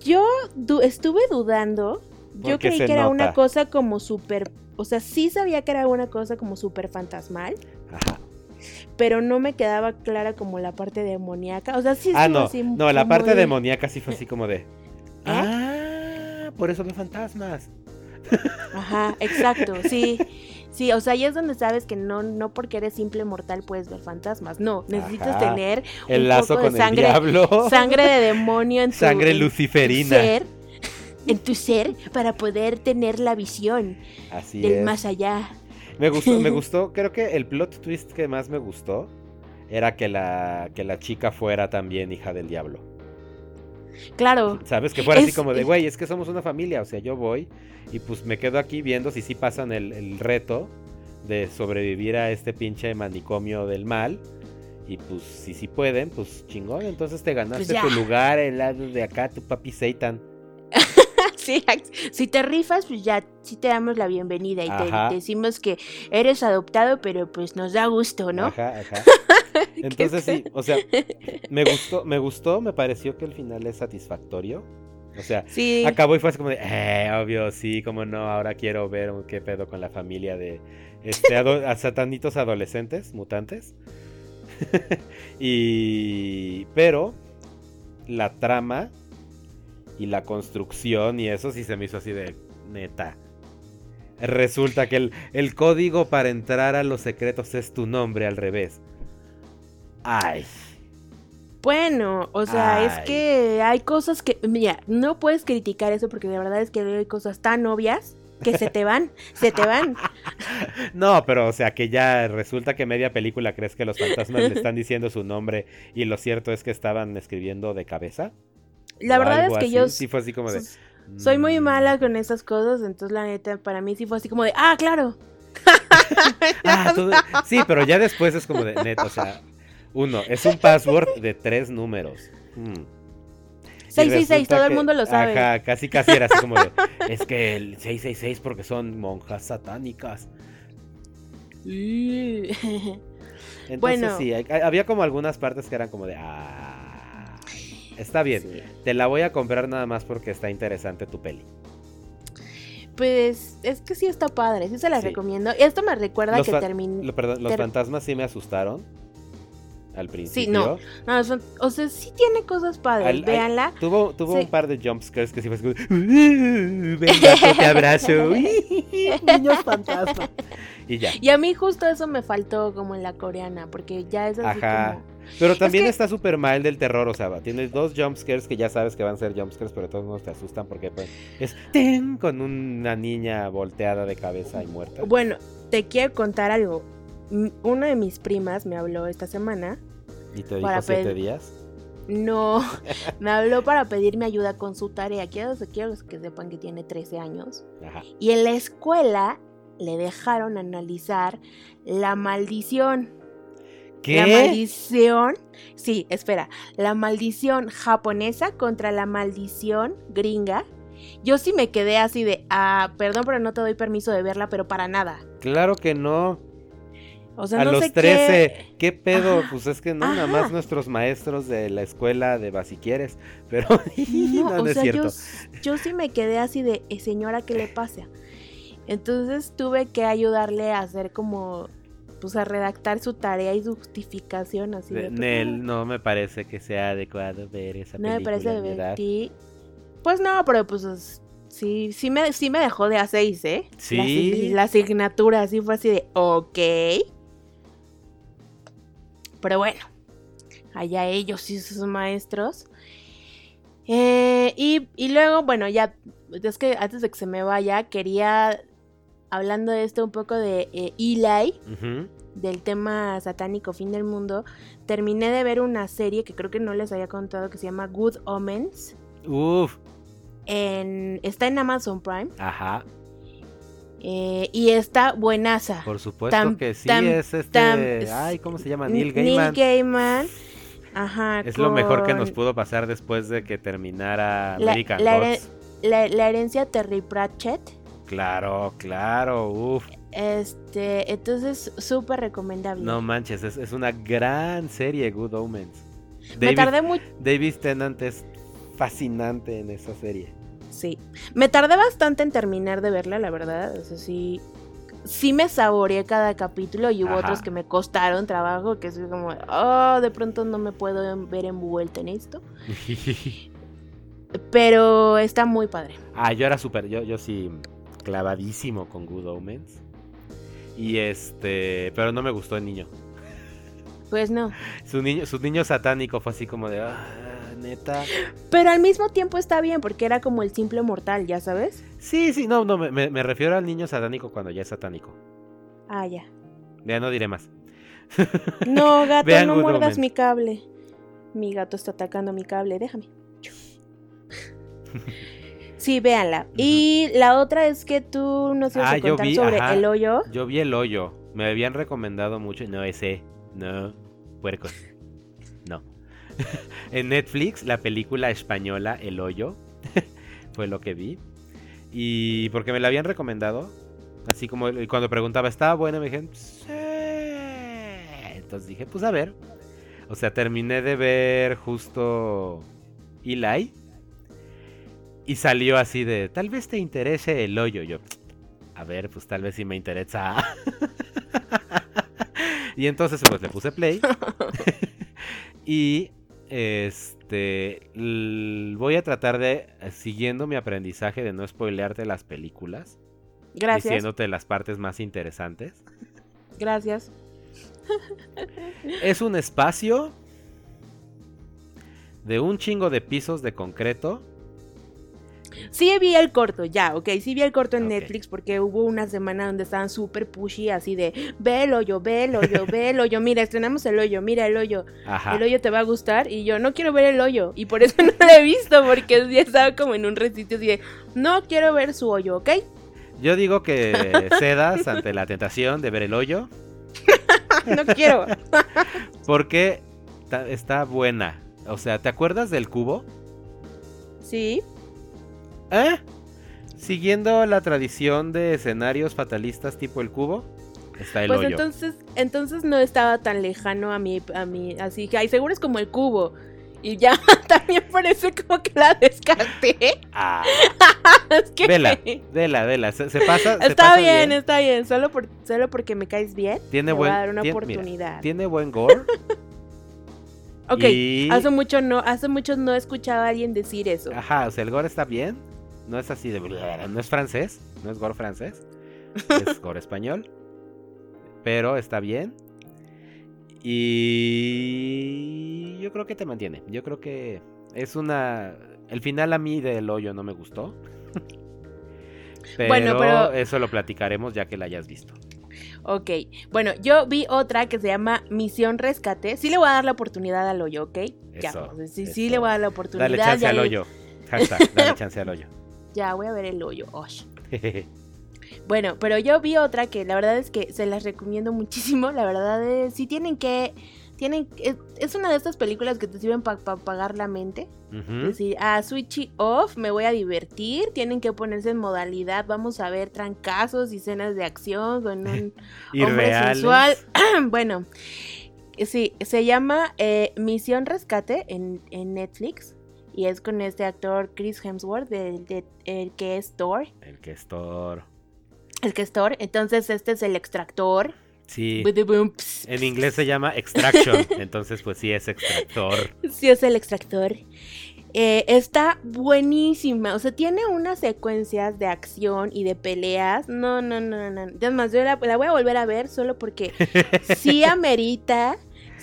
[0.00, 2.02] Yo du- estuve dudando.
[2.42, 4.50] Yo creí que era una cosa como súper.
[4.76, 7.54] O sea, sí sabía que era una cosa como súper fantasmal.
[7.92, 8.18] Ajá.
[8.96, 11.76] Pero no me quedaba clara como la parte demoníaca.
[11.78, 12.40] O sea, sí Ah, no.
[12.40, 14.64] así No, la parte de- demoníaca sí fue así como de.
[15.26, 17.68] Ah, por eso ve fantasmas.
[18.74, 20.18] Ajá, exacto, sí.
[20.72, 23.88] Sí, o sea, ahí es donde sabes que no, no porque eres simple mortal puedes
[23.88, 24.60] ver fantasmas.
[24.60, 25.54] No, necesitas Ajá.
[25.54, 27.48] tener El un lazo poco de con sangre, el diablo.
[27.70, 30.16] sangre de demonio en tu, Sangre en tu luciferina.
[30.16, 30.46] ser.
[31.26, 33.98] En tu ser para poder tener la visión
[34.30, 34.84] Así del es.
[34.84, 35.50] más allá.
[35.98, 39.08] Me gustó, me gustó, creo que el plot twist que más me gustó
[39.68, 42.80] era que la, que la chica fuera también hija del diablo.
[44.16, 44.94] Claro, ¿Sabes?
[44.94, 47.48] Que fuera así como de, güey, es que somos una familia, o sea, yo voy
[47.92, 50.68] y pues me quedo aquí viendo si sí pasan el, el reto
[51.26, 54.18] de sobrevivir a este pinche manicomio del mal.
[54.86, 58.88] Y pues si sí pueden, pues chingón, entonces te ganaste Pues tu lugar, el lado
[58.88, 60.20] de acá, tu papi Satan.
[61.36, 61.64] sí,
[62.10, 65.08] si te rifas, pues ya sí te damos la bienvenida y Ajá.
[65.08, 65.78] te decimos que
[66.10, 68.46] eres adoptado, pero pues nos da gusto, ¿no?
[68.46, 69.04] Ajá, ajá.
[69.76, 70.76] Entonces sí, o sea,
[71.50, 74.62] me gustó, me gustó, me pareció que el final es satisfactorio.
[75.18, 78.54] O sea, Sí, acabó y fue así como de, eh, obvio, sí, como no, ahora
[78.54, 80.60] quiero ver qué pedo con la familia de
[81.02, 83.74] este ado- a satanitos adolescentes, mutantes.
[85.38, 87.14] y pero
[88.06, 88.90] la trama
[89.98, 92.34] y la construcción y eso sí se me hizo así de
[92.72, 93.16] neta.
[94.20, 98.80] Resulta que el, el código para entrar a los secretos es tu nombre al revés.
[100.04, 100.44] Ay.
[101.62, 106.38] Bueno, o sea, es que hay cosas que, mira, no puedes criticar eso porque de
[106.38, 109.96] verdad es que hay cosas tan obvias que se te van, se te van.
[110.94, 114.54] No, pero o sea que ya resulta que media película crees que los fantasmas le
[114.54, 118.32] están diciendo su nombre y lo cierto es que estaban escribiendo de cabeza.
[118.98, 119.70] La verdad es que así.
[119.70, 120.62] yo sí fue así como de
[121.16, 121.62] soy muy mm.
[121.62, 124.76] mala con esas cosas, entonces la neta para mí sí fue así como de, ah,
[124.78, 125.16] claro.
[126.64, 126.94] Ah,
[127.46, 129.40] Sí, pero ya después es como de neta, o sea,
[129.94, 132.30] uno, es un password de tres números.
[132.56, 132.72] Mm.
[133.88, 135.36] Y 666, resulta todo el mundo lo sabe.
[135.38, 136.70] Ajá, casi casi era así como de,
[137.08, 140.28] es que el 666 porque son monjas satánicas.
[141.64, 143.00] Entonces
[143.80, 144.16] Bueno.
[144.18, 147.36] sí, hay- había como algunas partes que eran como de, ah,
[147.96, 148.60] está bien, Sí.
[148.84, 151.42] te la voy a comprar nada más porque está interesante tu peli.
[152.96, 155.08] Pues es que sí está padre, sí se la Sí.
[155.08, 155.50] recomiendo.
[155.58, 157.04] Esto me recuerda Los que terminé.
[157.04, 158.82] Lo- perdón, los ter- fantasmas sí me asustaron
[159.96, 160.52] al principio.
[160.52, 160.78] no.
[161.06, 163.72] No, son- o sea, sí tiene cosas padres, Al- al- véanla.
[163.80, 164.44] Tuvo, tuvo Sí.
[164.44, 165.74] un par de jumpscares que sí fue como, "Uh,
[166.98, 170.30] ven gato, te abrazo, niños fantasmas.
[170.88, 171.10] Y ya.
[171.20, 174.58] Y a mí justo eso me faltó como en la coreana, porque ya es así
[174.58, 174.92] Ajá.
[174.94, 175.10] como...
[175.38, 178.56] Pero también que- está súper mal del terror, o sea, va, tienes dos jumpscares que
[178.56, 181.08] ya sabes que van a ser jumpscares, pero de todos modos te asustan porque pues,
[181.38, 182.16] es ¡ten!
[182.16, 185.02] con una niña volteada de cabeza y muerta.
[185.04, 185.36] Bueno,
[185.70, 186.82] te quiero contar algo.
[187.30, 189.78] Una de mis primas me habló esta semana.
[190.34, 191.52] y te dijo siete días.
[192.08, 192.60] No,
[193.20, 195.28] me habló para pedirme ayuda con su tarea.
[195.28, 197.64] Quiero, quiero que sepan que tiene 13 años.
[197.86, 198.02] Ajá.
[198.18, 199.38] Y en la escuela
[199.78, 201.38] le dejaron analizar
[201.84, 203.10] la maldición.
[204.04, 204.44] La ¿Qué?
[204.46, 205.34] maldición,
[205.74, 210.64] sí, espera, la maldición japonesa contra la maldición gringa.
[211.22, 214.48] Yo sí me quedé así de, ah, perdón, pero no te doy permiso de verla,
[214.48, 215.20] pero para nada.
[215.40, 216.38] Claro que no.
[217.40, 219.38] O sea, a no los sé 13, ¿qué, pedo?
[219.40, 219.48] Ajá.
[219.50, 223.18] Pues es que no, nada más nuestros maestros de la escuela de Basiquieres.
[223.48, 223.80] Pero no,
[224.44, 225.08] No, no o es sea, cierto.
[225.08, 228.02] yo, yo sí me quedé así de, "Eh, señora, ¿qué le pasa?
[228.86, 231.68] Entonces tuve que ayudarle a hacer como,
[232.20, 236.44] pues a redactar su tarea y su justificación así de, pues, Nel, no me parece
[236.44, 238.62] que sea adecuado ver esa no me película parece edad.
[238.96, 239.32] divertir.
[240.02, 243.68] Pues no, pero pues es- sí, sí me, sí me dejó de a 6, ¿eh?
[243.72, 243.98] La, Sí.
[244.00, 246.58] asi- la asignatura sí fue así de, ok.
[249.40, 249.80] Pero bueno,
[250.74, 252.66] allá ellos y sus maestros.
[253.86, 255.94] Eh, y, y luego, bueno, ya,
[256.30, 258.60] es que antes de que se me vaya, quería,
[259.30, 261.54] hablando de esto un poco de eh, Eli,
[262.34, 264.44] del tema satánico fin del mundo,
[264.86, 267.88] terminé de ver una serie que creo que no les había contado que se llama
[267.88, 268.96] Good Omens.
[269.26, 269.76] Uf,
[270.46, 272.84] En, está en Amazon Prime ajá,
[274.02, 275.82] eh, y está buenaza.
[275.84, 278.88] por supuesto Tam- que sí, tam- es este, tam- ay, ¿cómo se llama?
[278.88, 279.54] Neil Gaiman.
[279.54, 280.26] Gaiman.
[280.94, 281.40] Ajá.
[281.40, 285.48] Es lo mejor que nos pudo pasar después de que terminara La- American la Gods.
[285.82, 287.60] La, la herencia Terry Pratchett.
[288.06, 289.86] Claro, claro, uf.
[290.12, 292.84] Este, entonces súper recomendable.
[292.84, 295.84] No manches, es, es una gran serie, Good Omens.
[296.40, 297.04] Me David, tardé mucho.
[297.20, 298.24] David Tennant es
[298.76, 300.32] fascinante en esa serie.
[300.80, 300.98] Sí.
[301.34, 303.76] Me tardé bastante en terminar de verla, la verdad.
[303.78, 304.40] O sea, sí.
[305.04, 307.20] Sí me saboreé cada capítulo y hubo Ajá.
[307.20, 311.46] otros que me costaron trabajo, que es como, oh, de pronto no me puedo ver
[311.46, 312.42] envuelta en esto.
[314.52, 315.94] Pero está muy padre.
[316.14, 317.50] ah, yo era súper, yo, yo sí
[318.04, 319.80] clavadísimo con Good Omens.
[320.76, 322.86] Y este, pero no me gustó el niño.
[324.08, 324.50] Pues no.
[324.84, 326.96] Su niño, su niño satánico fue así como de, ah,
[327.60, 328.02] neta.
[328.50, 331.84] Pero al mismo tiempo está bien, porque era como el simple mortal, ¿ya sabes?
[331.98, 335.14] Sí, sí, no, no, me, refiero al niño satánico cuando ya es satánico.
[335.88, 336.24] Ah, ya.
[336.84, 337.48] Ya no diré más.
[338.66, 340.62] No, gato, Vean no muerdas mi cable.
[341.34, 343.08] Mi gato está atacando mi cable, déjame.
[345.76, 346.46] Sí, véanla.
[346.58, 349.72] Y la otra es que tú nos ibas Ah, a contar vi, sobre ajá.
[349.72, 350.22] el hoyo.
[350.30, 351.14] Yo vi el hoyo.
[351.32, 352.64] Me habían recomendado mucho.
[352.68, 353.22] No, ese.
[353.54, 353.94] No.
[354.42, 354.74] Puercos.
[356.92, 359.56] En Netflix, la película española El hoyo.
[360.52, 361.18] fue lo que vi.
[361.92, 363.70] Y porque me la habían recomendado.
[364.26, 365.98] Así como cuando preguntaba, ¿estaba buena?
[365.98, 366.72] Me dijeron, sí.
[368.34, 369.34] Entonces dije, pues a ver.
[370.08, 372.62] O sea, terminé de ver justo
[373.24, 373.72] Eli.
[375.26, 377.82] Y salió así de, tal vez te interese el hoyo.
[377.82, 377.98] Yo,
[378.74, 380.56] a ver, pues tal vez sí me interesa.
[382.76, 384.00] y entonces pues le puse play.
[385.64, 386.10] y
[386.50, 387.90] este
[388.76, 392.98] voy a tratar de siguiendo mi aprendizaje de no spoilearte las películas,
[393.54, 393.84] Gracias.
[393.84, 395.82] diciéndote las partes más interesantes.
[396.58, 397.10] Gracias.
[399.02, 400.12] Es un espacio
[402.24, 404.22] de un chingo de pisos de concreto.
[405.70, 407.08] Sí vi el corto, ya, ok.
[407.20, 407.88] Sí vi el corto en.
[407.88, 412.24] Netflix porque hubo una semana donde estaban súper pushy, así de ve el hoyo, ve
[412.24, 413.20] el hoyo, ve el hoyo.
[413.20, 414.86] Mira, estrenamos el hoyo, mira el hoyo.
[415.06, 415.36] Ajá.
[415.36, 416.30] El hoyo te va a gustar.
[416.30, 417.52] Y yo no quiero ver el hoyo.
[417.56, 420.66] Y por eso no lo he visto, porque ya estaba como en un resistio así
[420.66, 420.80] de
[421.14, 422.50] no quiero ver su hoyo, ¿ok?
[423.20, 426.48] Yo digo que cedas ante la tentación de ver el hoyo.
[427.66, 428.26] No quiero.
[429.26, 429.82] Porque
[430.48, 431.42] está buena.
[431.66, 433.04] O sea, ¿te acuerdas del cubo?
[434.22, 434.62] Sí.
[435.70, 435.98] ¿Eh?
[436.76, 440.44] Siguiendo la tradición de escenarios fatalistas tipo el cubo,
[440.98, 441.48] está el pues hoyo.
[441.50, 445.60] entonces, entonces no estaba tan lejano a mí, a mí, así que ay, seguro es
[445.60, 446.32] como el cubo.
[446.82, 447.12] Y ya
[447.46, 449.76] también parece como que la descarté.
[450.14, 450.42] Ah,
[451.30, 451.96] Es que vela,
[452.32, 452.90] vela, vela.
[452.92, 453.58] Se, se pasa.
[453.58, 454.86] se Está pasa bien, está bien.
[454.86, 456.58] Solo, por, solo porque me caes bien.
[456.70, 458.20] Tiene voy buen, a dar una tien- mira, oportunidad.
[458.22, 459.02] tiene buen gore.
[460.68, 464.10] ok, y- hace mucho no, hace mucho no escuchaba a alguien decir eso.
[464.14, 465.36] Ajá, o sea, el gore está bien.
[465.90, 466.40] No es así de.
[466.88, 467.60] No es francés.
[467.84, 468.66] No es gore francés.
[469.46, 470.30] Es gore español.
[471.42, 472.32] Pero está bien.
[474.82, 476.62] Y yo creo que te mantiene.
[476.68, 477.42] Yo creo que
[477.74, 478.54] es una.
[478.88, 480.74] El final a mí del hoyo no me gustó.
[482.56, 485.12] Pero, Bueno, pero- eso lo platicaremos ya que la hayas visto.
[485.82, 486.10] Ok,
[486.50, 489.36] bueno, yo vi otra que se llama Misión Rescate.
[489.36, 490.98] Sí le voy a dar la oportunidad al hoyo, ¿ok?
[491.40, 493.08] ya, Eso, sí, sí le voy a dar la oportunidad.
[493.08, 493.86] Dale chance ya al le- hoyo.
[494.30, 495.46] Hashtag, dale chance al hoyo.
[495.94, 496.86] Ya, voy a ver el hoyo.
[496.92, 497.24] Osh.
[498.66, 502.10] Bueno, pero yo vi otra que la verdad es que se las recomiendo muchísimo.
[502.12, 503.74] La verdad es, si tienen que,
[504.16, 507.68] tienen, es, es una de estas películas que te sirven para pagar la mente.
[507.92, 510.90] Es decir, ah, switchy off, me voy a divertir.
[510.92, 512.46] Tienen que ponerse en modalidad.
[512.46, 515.52] Vamos a ver trancazos y escenas de acción con un
[516.04, 516.96] hombre sensual.
[517.48, 517.84] bueno,
[518.86, 522.76] sí, se llama eh, Misión Rescate en, en Netflix.
[523.14, 526.86] Y es con este actor Chris Hemsworth, del- de- el que es Thor.
[527.02, 528.04] El que es Thor.
[528.82, 529.36] El que es Thor.
[529.38, 531.14] Entonces, este es el extractor.
[531.46, 531.82] Sí.
[532.68, 536.14] En inglés se llama extraction, entonces pues sí es extractor.
[536.30, 537.34] Sí, es el extractor.
[538.14, 540.14] Eh, está buenísima.
[540.14, 543.48] O sea, tiene unas secuencias de acción y de peleas.
[543.48, 544.42] No, no, no, no.
[544.42, 546.72] Además, yo la, la voy a volver a ver solo porque
[547.36, 548.56] sí amerita.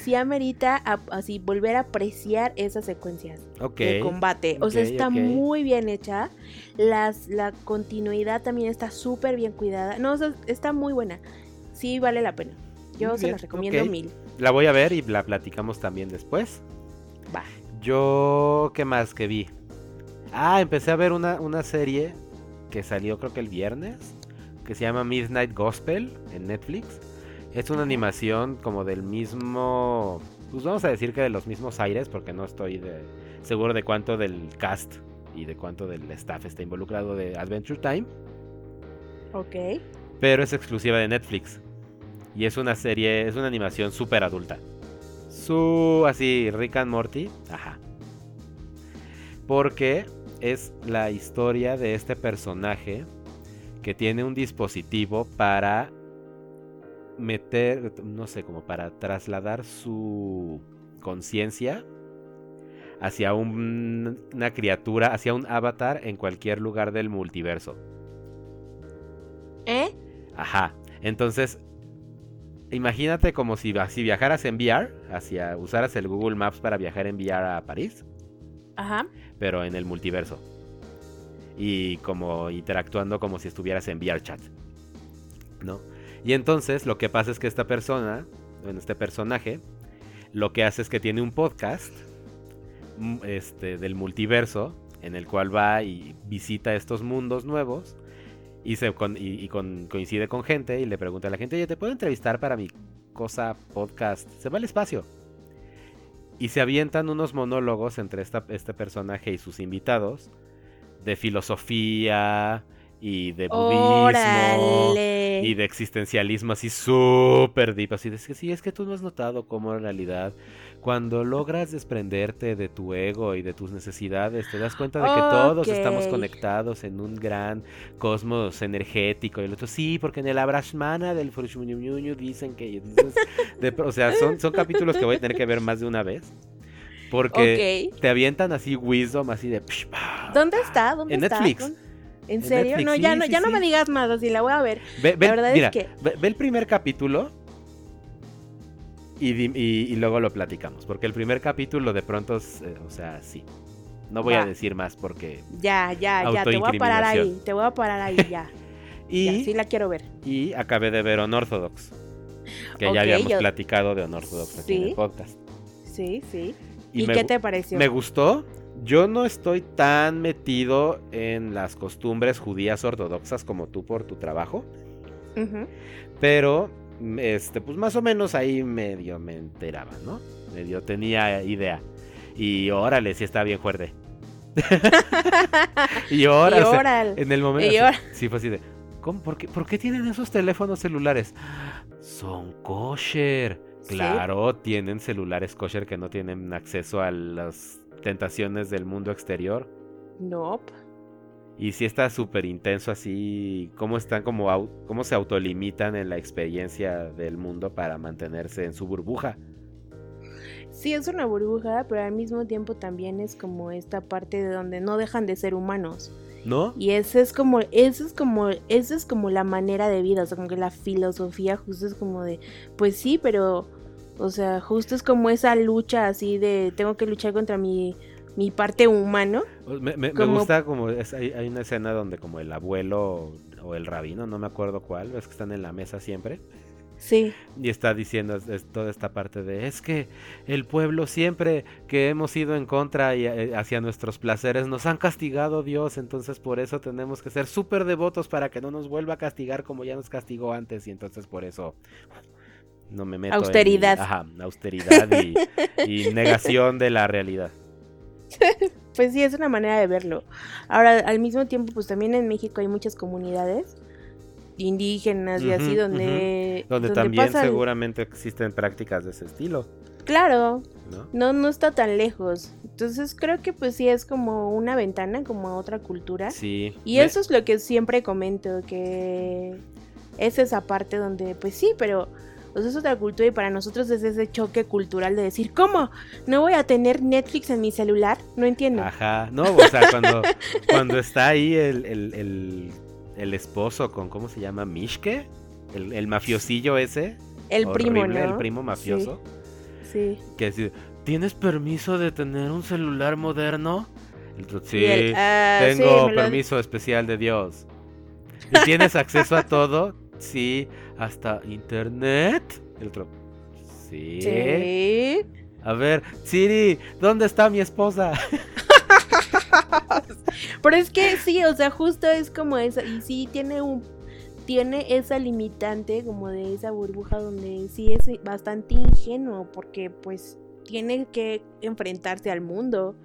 [0.08, 3.78] Sí amerita a- así volver a apreciar esas secuencias Ok.
[3.80, 4.58] de combate.
[4.62, 6.30] O sea, está muy bien hecha.
[6.78, 9.98] Las, la continuidad también está súper bien cuidada.
[10.00, 11.20] No, o sea, está muy buena.
[11.74, 12.52] Sí, vale la pena.
[12.98, 14.10] Yo Muy se bien, las recomiendo mil.
[14.40, 16.62] La voy a ver y la platicamos también después.
[17.36, 17.44] Va.
[17.82, 19.48] Yo, ¿qué más que vi?
[20.32, 22.14] Ah, empecé a ver una, una serie
[22.70, 23.98] que salió creo que el viernes,
[24.64, 26.86] que se llama Midnight Gospel en Netflix.
[27.58, 32.08] Es una animación como del mismo, pues vamos a decir que de los mismos aires,
[32.08, 33.02] porque no estoy de-
[33.42, 34.98] seguro de cuánto del cast
[35.36, 38.06] y de cuánto del staff está involucrado de Adventure Time,
[39.34, 39.82] Ok.
[40.20, 41.60] pero es exclusiva de Netflix.
[42.36, 44.60] Y es una serie, es una animación súper adulta.
[45.28, 47.28] Su, así, Rick and Morty.
[47.50, 47.80] Ajá.
[49.48, 50.06] Porque
[50.42, 53.06] es la historia de este personaje
[53.82, 55.90] que tiene un dispositivo para
[57.18, 60.62] meter, no sé, como para trasladar su
[61.02, 61.84] conciencia
[63.00, 67.76] hacia un- una criatura, hacia un avatar en cualquier lugar del multiverso.
[69.66, 69.90] ¿Eh?
[70.36, 70.74] Ajá.
[71.02, 71.60] Entonces,
[72.72, 77.16] imagínate como si, si viajaras en VR, hacia, usaras el Google Maps para viajar en
[77.16, 78.06] VR a París,
[78.76, 79.08] Ajá.
[79.40, 80.40] pero en el multiverso.
[81.58, 84.40] Y como interactuando como si estuvieras en VR chat.
[85.64, 85.80] ¿No?
[86.24, 88.26] Y entonces lo que pasa es que esta persona,
[88.64, 89.60] bueno, este personaje,
[90.34, 91.94] lo que hace es que tiene un podcast
[92.98, 97.96] mm, este, del multiverso en el cual va y visita estos mundos nuevos
[98.64, 101.68] y, se con- y- con- coincide con gente y le pregunta a la gente, oye,
[101.68, 102.68] ¿te puedo entrevistar para mi
[103.14, 104.28] cosa podcast?
[104.40, 105.06] Se va al espacio.
[106.40, 110.30] Y se avientan unos monólogos entre esta- este personaje y sus invitados
[111.06, 112.64] de filosofía
[113.00, 114.94] y de budismo
[115.44, 118.94] y de existencialismo así súper deep, así de es que sí, es que tú no
[118.94, 120.34] has notado cómo en realidad
[120.82, 125.20] cuando logras desprenderte de tu ego y de tus necesidades, te das cuenta de que
[125.20, 127.64] todos estamos conectados en un gran
[128.00, 132.82] cosmos energético y el otro sí, porque en el Abrashmana del Furushmunyunyunyu dicen que
[133.60, 136.04] de- o sea, son, son capítulos que voy a tener que ver más de una
[136.04, 136.24] vez.
[137.10, 139.62] Porque te avientan así wisdom, así de...
[140.34, 140.94] ¿Dónde está?
[140.96, 141.40] ¿Dónde En está?
[141.40, 141.62] Netflix.
[141.62, 141.87] ¿Dónde-
[142.28, 142.78] ¿En serio?
[142.78, 143.54] Netflix, no, ya sí, no, sí, ya no sí.
[143.54, 144.82] me digas más, así la voy a ver.
[145.02, 147.32] Ve, ve- verdad es que- ve, ve el primer capítulo
[149.20, 150.86] y, di- y- y luego lo platicamos.
[150.86, 153.44] Porque el primer capítulo de pronto, es, eh, o sea, sí.
[154.12, 155.44] No voy a decir más porque...
[155.60, 158.50] Ya, ya, ya, te voy a parar ahí, te voy a parar ahí, ya.
[159.10, 160.04] Y, ya, sí la quiero ver.
[160.26, 161.92] y acabé de ver Unorthodox.
[162.78, 164.90] Que ya habíamos yo- platicado de Unorthodox aquí en Sí.
[164.90, 165.38] el podcast.
[165.86, 166.56] Sí, sí.
[166.94, 167.78] Y ¿Y, me qué te pareció?
[167.78, 168.46] Me gustó.
[168.84, 174.66] Yo no estoy tan metido en las costumbres judías ortodoxas como tú por tu trabajo.
[176.20, 176.72] Pero,
[177.18, 180.20] este, pues más o menos ahí medio me enteraba, ¿no?
[180.54, 181.82] Medio tenía idea.
[182.36, 183.94] Y órale, sí está bien fuerte.
[186.10, 186.62] y órale.
[186.62, 187.22] Y órale.
[187.22, 187.72] en el momento.
[187.72, 188.00] Y órale.
[188.14, 188.60] sí, fue así de.
[189.02, 189.22] ¿cómo?
[189.22, 191.36] ¿Por, qué, por qué tienen esos teléfonos celulares?
[192.02, 193.62] Son kosher.
[193.82, 193.96] Sí.
[193.96, 199.68] Claro, tienen celulares kosher que no tienen acceso a las tentaciones del mundo exterior.
[200.20, 200.74] Nope.
[201.60, 207.06] Y sí está súper intenso así, cómo están como, cómo se autolimitan en la experiencia
[207.06, 209.38] del mundo para mantenerse en su burbuja.
[210.70, 214.80] Sí, es una burbuja, pero al mismo tiempo también es como esta parte de donde
[214.80, 216.12] no dejan de ser humanos.
[216.46, 216.76] ¿No?
[216.78, 220.26] Y ese es como, eso es como, eso es como la manera de vida, o
[220.28, 222.40] sea, como que la filosofía justo es como de,
[222.78, 223.68] pues sí, pero,
[224.20, 227.96] o sea, justo es como esa lucha así de, tengo que luchar contra mi,
[228.36, 229.44] mi parte humano.
[229.68, 233.32] Me, me- me Como- gusta como, es- hay, hay una escena donde como el abuelo
[233.64, 236.40] o el rabino, no me acuerdo cuál, ves que están en la mesa siempre.
[237.00, 240.08] Sí, Y está diciendo es- es toda esta parte de, es que
[240.48, 244.98] el pueblo siempre que hemos ido en contra y eh, hacia nuestros placeres nos han
[244.98, 249.14] castigado Dios, entonces por eso tenemos que ser súper devotos para que no nos vuelva
[249.14, 251.76] a castigar como ya nos castigó antes y entonces por eso
[252.92, 254.00] no me meto en- Austeridad.
[254.00, 255.36] ajá, austeridad y,
[255.92, 257.52] y negación de la realidad.
[258.96, 260.24] pues sí, es una manera de verlo.
[260.68, 263.76] Ahora, al mismo tiempo, pues también en México hay muchas comunidades
[264.58, 269.66] indígenas y así donde, Donde, también pasan- seguramente existen prácticas de ese estilo,
[270.04, 271.08] Claro, ¿no?
[271.14, 272.54] no, no está tan lejos.
[272.64, 276.32] Entonces creo que pues sí es como una ventana, como a otra cultura.
[276.32, 276.74] Sí.
[276.86, 279.56] Y Me- eso es lo que siempre comento, que
[280.18, 282.08] es esa parte donde, pues sí, pero,
[282.62, 285.90] Sea, es otra cultura y para nosotros es ese choque cultural de decir, ¿cómo?
[286.26, 288.18] ¿No voy a tener Netflix en mi celular?
[288.36, 288.84] No entiendo.
[288.84, 290.22] Ajá, no, o sea, cuando,
[290.70, 292.72] cuando está ahí el, el, el,
[293.18, 294.66] el esposo con, ¿cómo se llama?
[294.66, 295.26] ¿Mishke?
[295.76, 297.18] El, el mafiosillo ese.
[297.50, 298.18] el primo, ¿no?
[298.18, 299.22] El primo mafioso.
[299.92, 300.18] Sí.
[300.38, 300.72] Que dice,
[301.04, 303.88] ¿tienes permiso de tener un celular moderno?
[304.38, 307.66] El sí, Y él, "Ah, sí, tengo lo- permiso especial de Dios.
[308.52, 309.96] ¿Y tienes acceso a todo?
[310.20, 312.44] Sí, hasta internet.
[312.80, 313.08] El otro,
[313.90, 314.22] sí.
[314.22, 315.26] Sí.
[315.64, 318.14] A ver, Siri, ¿dónde está mi esposa?
[320.62, 322.84] Pero es que sí, o sea, justo es como esa.
[322.84, 323.84] Y sí tiene un.
[324.46, 331.06] Tiene esa limitante como de esa burbuja donde sí es bastante ingenuo porque pues tiene
[331.12, 332.96] que enfrentarse al mundo.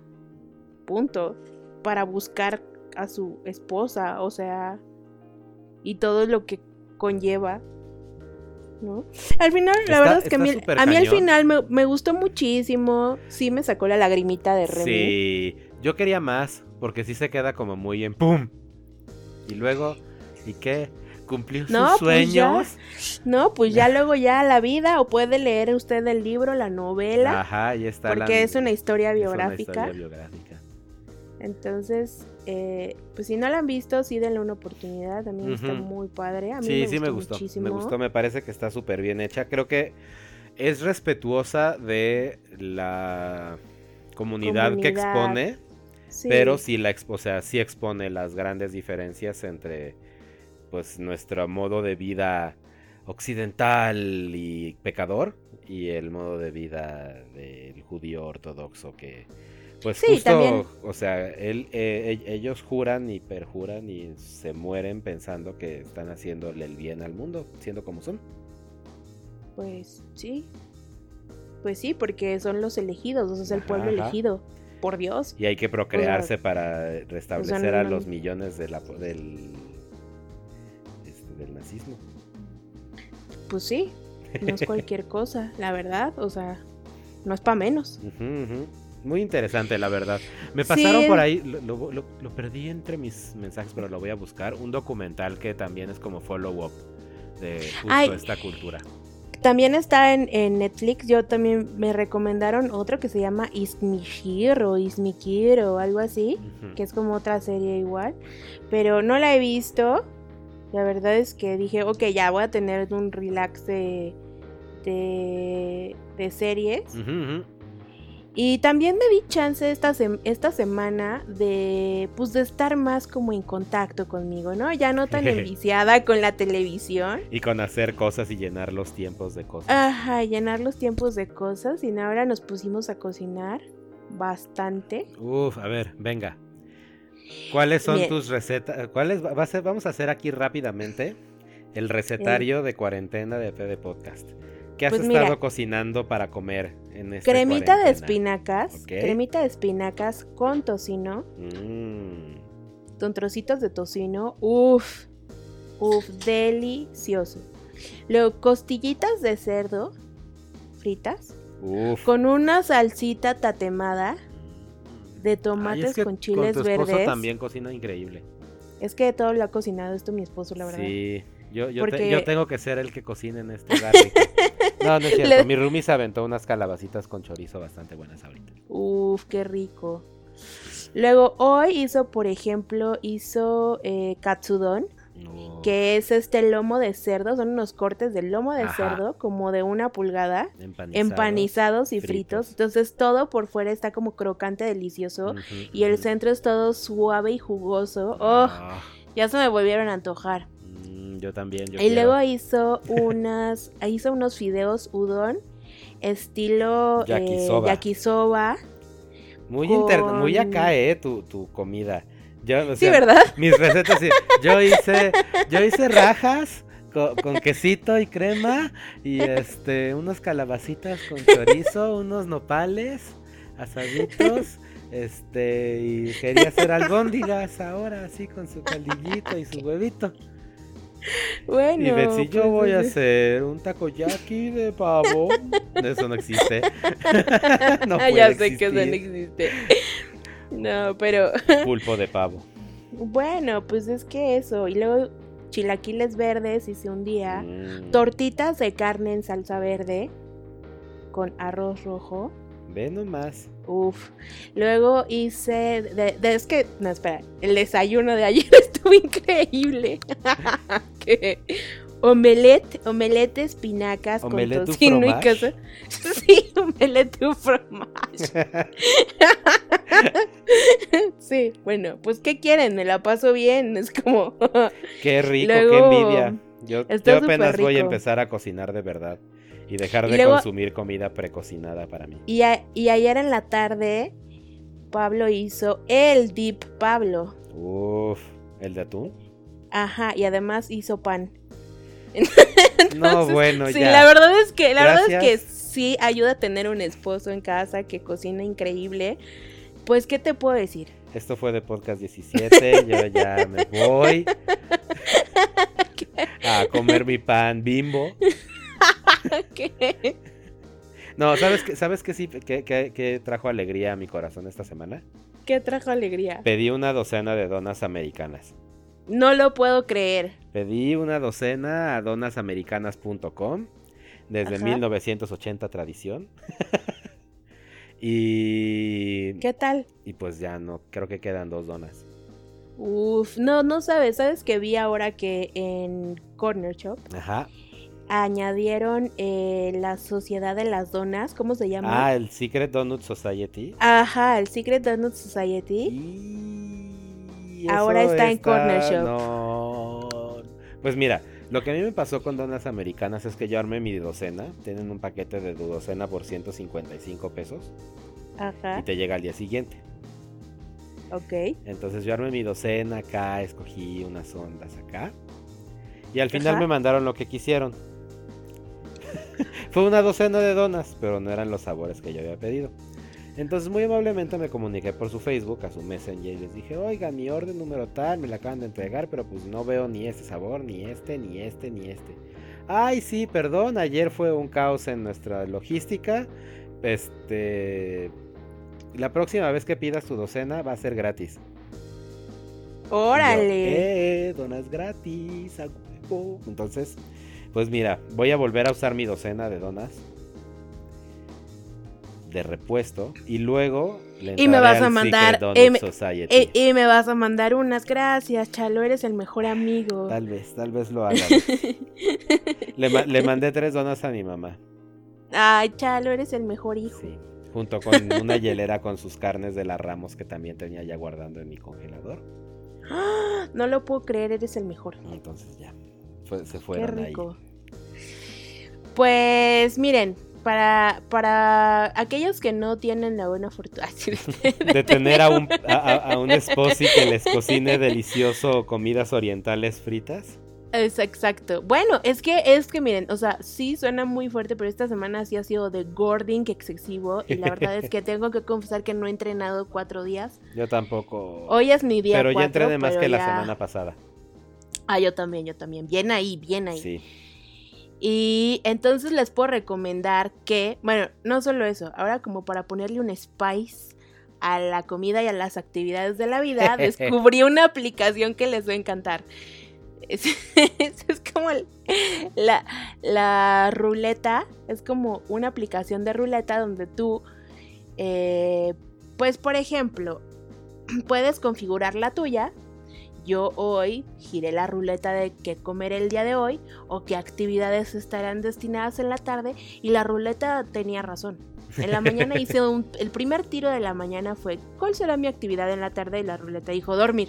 [0.87, 1.37] Punto.
[1.83, 2.63] Para buscar
[2.97, 4.79] a su esposa, o sea.
[5.83, 6.61] Y todo lo que
[6.97, 7.61] conlleva.
[8.83, 9.05] ¿No?
[9.39, 12.13] Al final, la Está- verdad es que a mí, a al final me, me gustó
[12.15, 13.17] muchísimo.
[13.29, 14.85] Sí me sacó la lagrimita de Remy.
[14.85, 18.49] Sí, yo quería más, porque sí se queda como muy en ¡pum!
[19.49, 19.97] Y luego,
[20.47, 20.91] ¿y qué?
[21.27, 22.51] ¿Cumplió No, sus pues ya.
[22.51, 23.21] sueños?
[23.25, 27.41] No, pues ya luego ya la vida o puede leer usted el libro, la novela,
[27.41, 29.73] Ajá, ahí está la- porque es una historia es una biográfica.
[29.73, 30.61] historia biográfica.
[31.43, 35.25] Entonces, eh, pues si no la han visto, sí denle una oportunidad.
[35.25, 35.83] También está Ujú.
[35.83, 36.53] muy padre.
[36.53, 37.35] A mí Sí, me sí me gustó gustó.
[37.35, 37.65] muchísimo.
[37.65, 39.47] Me gustó, me parece que está súper bien hecha.
[39.47, 39.93] Creo que
[40.57, 43.59] es respetuosa de la
[44.15, 45.57] comunidad, que expone,
[46.09, 46.29] Sí.
[46.29, 49.95] pero sí la expo- o sea, sí expone las grandes diferencias entre
[50.71, 52.55] pues nuestro modo de vida
[53.07, 55.35] occidental y pecador
[55.67, 59.27] y el modo de vida del judío ortodoxo que
[59.83, 60.65] pues Sí, justo, también.
[60.83, 66.09] o sea, él, eh, e- ellos juran y perjuran y se mueren pensando que están
[66.11, 68.19] haciéndole el bien al mundo, siendo como son.
[69.57, 70.47] Pues sí.
[71.63, 73.93] Pues sí, porque son los elegidos, o sea, es el Ajá, pueblo ajá.
[74.03, 74.41] elegido
[74.81, 75.37] por Dios.
[75.39, 79.51] Y hay que procrearse para restablecer a no- los millones de la, del,
[81.07, 81.97] este, del nazismo.
[83.49, 83.93] Pues sí,
[84.41, 86.59] no es cualquier cosa, la verdad, o sea,
[87.25, 88.01] no es para menos.
[88.05, 88.67] Ujú, ujú.
[89.05, 90.21] Muy interesante, la verdad.
[90.55, 94.15] Me pasaron por ahí, lo, lo- lo- perdí entre mis mensajes, pero lo voy a
[94.15, 94.55] buscar.
[94.55, 96.71] Un documental que también es como follow-up
[97.41, 98.11] de justo Ay.
[98.15, 98.79] esta cultura.
[99.41, 101.09] También está en, en Netflix.
[101.09, 106.39] Yo también me recomendaron otro que se llama Ismishir o Ismikir o algo así.
[106.77, 108.15] Que es como otra serie igual.
[108.71, 110.05] Pero no la he visto.
[110.73, 114.15] La verdad es que dije, ok, ya voy a tener un relax de,
[114.85, 116.95] de, de series.
[116.95, 117.45] Ujú.
[118.35, 123.43] Y también me di chance esta, esta semana de, pues, de estar más como en
[123.43, 124.73] contacto conmigo, ¿no?
[124.73, 127.21] Ya no tan enviciada con la televisión.
[127.31, 129.71] Y con hacer cosas y llenar los tiempos de cosas.
[129.71, 131.85] Ajá, llenar los tiempos de cosas.
[131.85, 133.61] Y ahora nos pusimos a cocinar
[134.17, 135.07] bastante.
[135.19, 136.39] Uf, a ver, venga.
[137.51, 138.09] ¿Cuáles son Bien.
[138.09, 138.89] tus recetas?
[138.89, 139.63] ¿Cuáles va a ser?
[139.63, 141.17] Vamos a hacer aquí rápidamente
[141.75, 144.31] el recetario de cuarentena de PD Podcast.
[144.83, 148.75] ¿Qué has Pues estado mira, cocinando para comer en esta Cremita de espinacas.
[148.83, 148.87] Ok.
[148.89, 151.25] Cremita de espinacas con tocino.
[151.39, 154.35] Mm, Con trocitos de tocino.
[154.41, 155.07] Uf.
[155.79, 157.39] Uf, delicioso.
[158.09, 159.93] Luego, costillitas de cerdo
[160.81, 161.37] fritas.
[161.63, 162.03] uf.
[162.03, 164.17] Con una salsita tatemada
[165.23, 167.07] de Ay, tomates es que con chiles tu esposo verdes.
[167.07, 168.25] también cocina increíble.
[168.81, 170.81] Es que todo lo ha cocinado esto mi esposo, la verdad.
[170.81, 171.23] Sí,
[171.53, 173.95] yo, yo, te- Porque- yo tengo que ser el que cocine en este hogar.
[174.83, 175.29] No, no es cierto.
[175.37, 178.53] Le- Mi roomie se aventó unas calabacitas con chorizo bastante buenas ahorita.
[178.69, 180.03] Uf, qué rico.
[180.95, 187.37] Luego, hoy hizo, por ejemplo, hizo eh, katsudon, No, que es este lomo de cerdo,
[187.37, 188.75] son unos cortes de lomo de Ajá.
[188.91, 191.01] cerdo, como de una pulgada, empanizado.
[191.01, 192.47] empanizados y fritos.
[192.47, 192.51] fritos.
[192.51, 195.35] Entonces todo por fuera está como crocante, delicioso.
[195.73, 198.17] Y el centro es todo suave y jugoso.
[198.19, 198.49] ¡Oh!
[198.51, 198.81] Ah,
[199.15, 200.49] Ya se me volvieron a antojar.
[200.89, 201.67] Mm, yo también.
[201.67, 201.95] yo y quiero.
[201.95, 205.39] luego hizo unas, hizo unos fideos udon,
[206.01, 207.69] estilo eh, Yakisoba.
[207.69, 208.57] yakisoba.
[209.49, 212.05] Muy, inter- con- muy acá, eh, tu, tu comida.
[212.45, 213.23] Yo, o Sí, sea, ¿verdad?
[213.37, 214.09] Mis recetas, sí.
[214.43, 215.13] Yo hice,
[215.51, 218.73] yo hice rajas co- con, quesito y crema
[219.05, 223.03] y este, unos calabacitas con chorizo, unos nopales
[223.59, 224.59] asaditos,
[224.91, 230.13] este, y quería hacer albóndigas ahora, así con su caldillito y su huevito.
[231.47, 231.87] Bueno.
[231.87, 235.29] y Betsy, yo pues, voy a hacer un takoyaki de pavo.
[235.75, 236.61] Eso no existe.
[237.89, 239.51] no Ah, puede ya sé que eso no existe.
[240.51, 241.33] No, pero
[241.65, 242.43] Pulpo de pavo.
[242.93, 244.69] bueno, pues es que eso.
[244.69, 245.09] Y luego
[245.51, 250.11] chilaquiles verdes hice un día, Mm, tortitas de carne en salsa verde
[251.11, 252.31] con arroz rojo.
[252.75, 253.49] Ve nomás.
[253.67, 254.11] Uf.
[254.55, 255.83] Luego hice.
[255.83, 256.67] De, de- es que.
[256.81, 257.21] No, espera.
[257.43, 260.01] El desayuno de ayer estuvo increíble.
[261.05, 261.39] Que
[262.01, 265.49] omelette, omelette de espinacas Omelette con tocino y queso.
[265.89, 267.91] Sí, omelette du fromage.
[271.19, 272.75] Sí, bueno, pues ¿qué quieren?
[272.77, 273.77] Me la paso bien.
[273.77, 274.35] Es como.
[275.03, 276.35] Qué rico, Luego, qué envidia.
[276.65, 279.19] Yo, yo apenas voy a empezar a cocinar de verdad
[279.69, 282.19] y dejar Y de luego- consumir comida precocinada para mí.
[282.27, 284.13] Y, a- y ayer en la tarde,
[284.91, 287.35] Pablo hizo el Deep Pablo.
[287.55, 288.21] Uf,
[288.61, 289.13] ¿el de atún?
[289.73, 291.31] Ajá, y además hizo pan.
[292.97, 293.91] no, bueno, sí, ya.
[293.91, 297.41] la verdad es que, la verdad es que sí ayuda a tener un esposo en
[297.41, 299.17] casa que cocina increíble.
[299.87, 300.89] Pues, ¿qué te puedo decir?
[301.15, 304.25] Esto fue de podcast 17, yo ya me voy
[306.45, 308.13] a comer mi pan bimbo.
[309.55, 310.17] ¿Qué?
[311.17, 314.65] No, ¿sabes qué, ¿sabes qué sí que, que- que trajo alegría a mi corazón esta
[314.65, 315.03] semana?
[315.47, 316.41] ¿Qué trajo alegría?
[316.45, 318.55] Pedí una docena de donas americanas.
[319.09, 320.33] No lo puedo creer.
[320.53, 323.67] Pedí una docena a donasamericanas.com
[324.29, 324.65] desde Ajá.
[324.65, 326.29] 1980 tradición.
[328.01, 329.87] y, ¿Qué tal?
[330.05, 332.05] y pues ya no, creo que quedan dos donas.
[332.79, 334.17] Uf, no, no sabes.
[334.17, 337.49] ¿Sabes que vi ahora que en Corner Shop Ajá.
[338.09, 341.35] añadieron eh, la Sociedad de las Donas?
[341.35, 342.07] ¿Cómo se llama?
[342.07, 343.75] Ah, el Secret Donut Society.
[343.79, 345.89] Ajá, el Secret Donut Society.
[345.91, 346.82] Y
[347.69, 349.05] Ahora está en Corner Shop.
[349.05, 350.09] No.
[350.83, 353.81] Pues mira, lo que a mí me pasó con donas americanas es que yo armé
[353.81, 354.47] mi docena.
[354.65, 357.71] Tienen un paquete de docena por 155 pesos
[358.39, 359.77] y Ajá, te llega al día siguiente.
[361.11, 361.57] ok.
[361.67, 365.13] Entonces yo armé mi docena acá, escogí unas ondas acá.
[366.15, 366.61] Y al final Ajá.
[366.61, 367.73] me mandaron lo que quisieron.
[369.71, 372.71] Fue una docena de donas, pero no eran los sabores que yo había pedido.
[373.37, 377.11] Entonces muy amablemente me comuniqué por su Facebook, a su Messenger, y les dije, oiga,
[377.11, 380.23] mi orden número tal, me la acaban de entregar, pero pues no veo ni este
[380.23, 382.15] sabor, ni este, ni este, ni este.
[382.69, 386.27] Ay, sí, perdón, ayer fue un caos en nuestra logística.
[386.83, 388.11] Este...
[388.95, 391.39] La próxima vez que pidas tu docena va a ser gratis.
[392.91, 394.29] Órale.
[394.29, 395.69] eh, donas gratis, a
[396.11, 396.39] huevo".
[396.47, 396.97] Entonces,
[397.55, 399.93] pues mira, voy a volver a usar mi docena de donas
[402.33, 405.81] de repuesto y luego le Y me vas a mandar- Donut eh, me-.
[406.31, 410.07] Eh, y me vas a mandar unas gracias, Chalo, eres el mejor amigo.
[410.09, 411.17] Tal vez, tal vez lo haga.
[412.77, 414.59] le, le mandé tres donas a mi mamá.
[415.33, 417.01] Ay, Chalo, eres el mejor hijo.
[417.01, 417.17] Sí.
[417.53, 421.41] Junto con una hielera con sus carnes de la Ramos que también tenía ya guardando
[421.41, 422.23] en mi congelador.
[422.91, 423.19] ¡Ah!
[423.55, 424.97] No lo puedo creer, eres el mejor.
[425.13, 425.75] Entonces ya,
[426.25, 427.13] fue- se Qué fueron ahí.
[428.95, 433.89] Pues miren, para, para aquellos que no tienen la buena fortuna
[434.73, 440.39] de tener a un, a, a- un esposi que les cocine delicioso comidas orientales fritas.
[440.73, 441.61] Es exacto.
[441.61, 445.27] Bueno, es que es que miren, o sea, sí suena muy fuerte, pero esta semana
[445.27, 448.95] sí ha sido de gording excesivo y la verdad es que tengo que confesar que
[448.95, 450.41] no he entrenado cuatro días.
[450.57, 451.45] Yo tampoco.
[451.49, 453.95] Hoy es mi día pero ya entrené más que la semana pasada.
[454.87, 455.87] Ah, yo también, yo también.
[455.87, 456.79] Bien ahí, bien ahí.
[456.79, 457.03] Sí.
[458.05, 463.15] Y entonces les puedo recomendar que, bueno, no solo eso, ahora como para ponerle un
[463.15, 463.95] spice
[464.41, 466.77] a la comida y a las actividades de la vida,
[467.11, 469.23] descubrí una aplicación que les va a encantar.
[470.09, 470.27] Es,
[470.57, 471.69] es- es como el-
[472.35, 472.65] la,
[473.03, 477.23] la ruleta, es como una aplicación de ruleta donde tú,
[477.99, 478.75] eh,
[479.17, 480.21] pues por ejemplo,
[481.07, 482.53] puedes configurar la tuya.
[483.25, 487.95] Yo hoy giré la ruleta de qué comer el día de hoy o qué actividades
[487.95, 491.39] estarán destinadas en la tarde y la ruleta tenía razón.
[491.79, 495.27] En la mañana hice un, el primer tiro de la mañana fue ¿cuál será mi
[495.29, 496.21] actividad en la tarde?
[496.21, 497.29] Y la ruleta dijo dormir.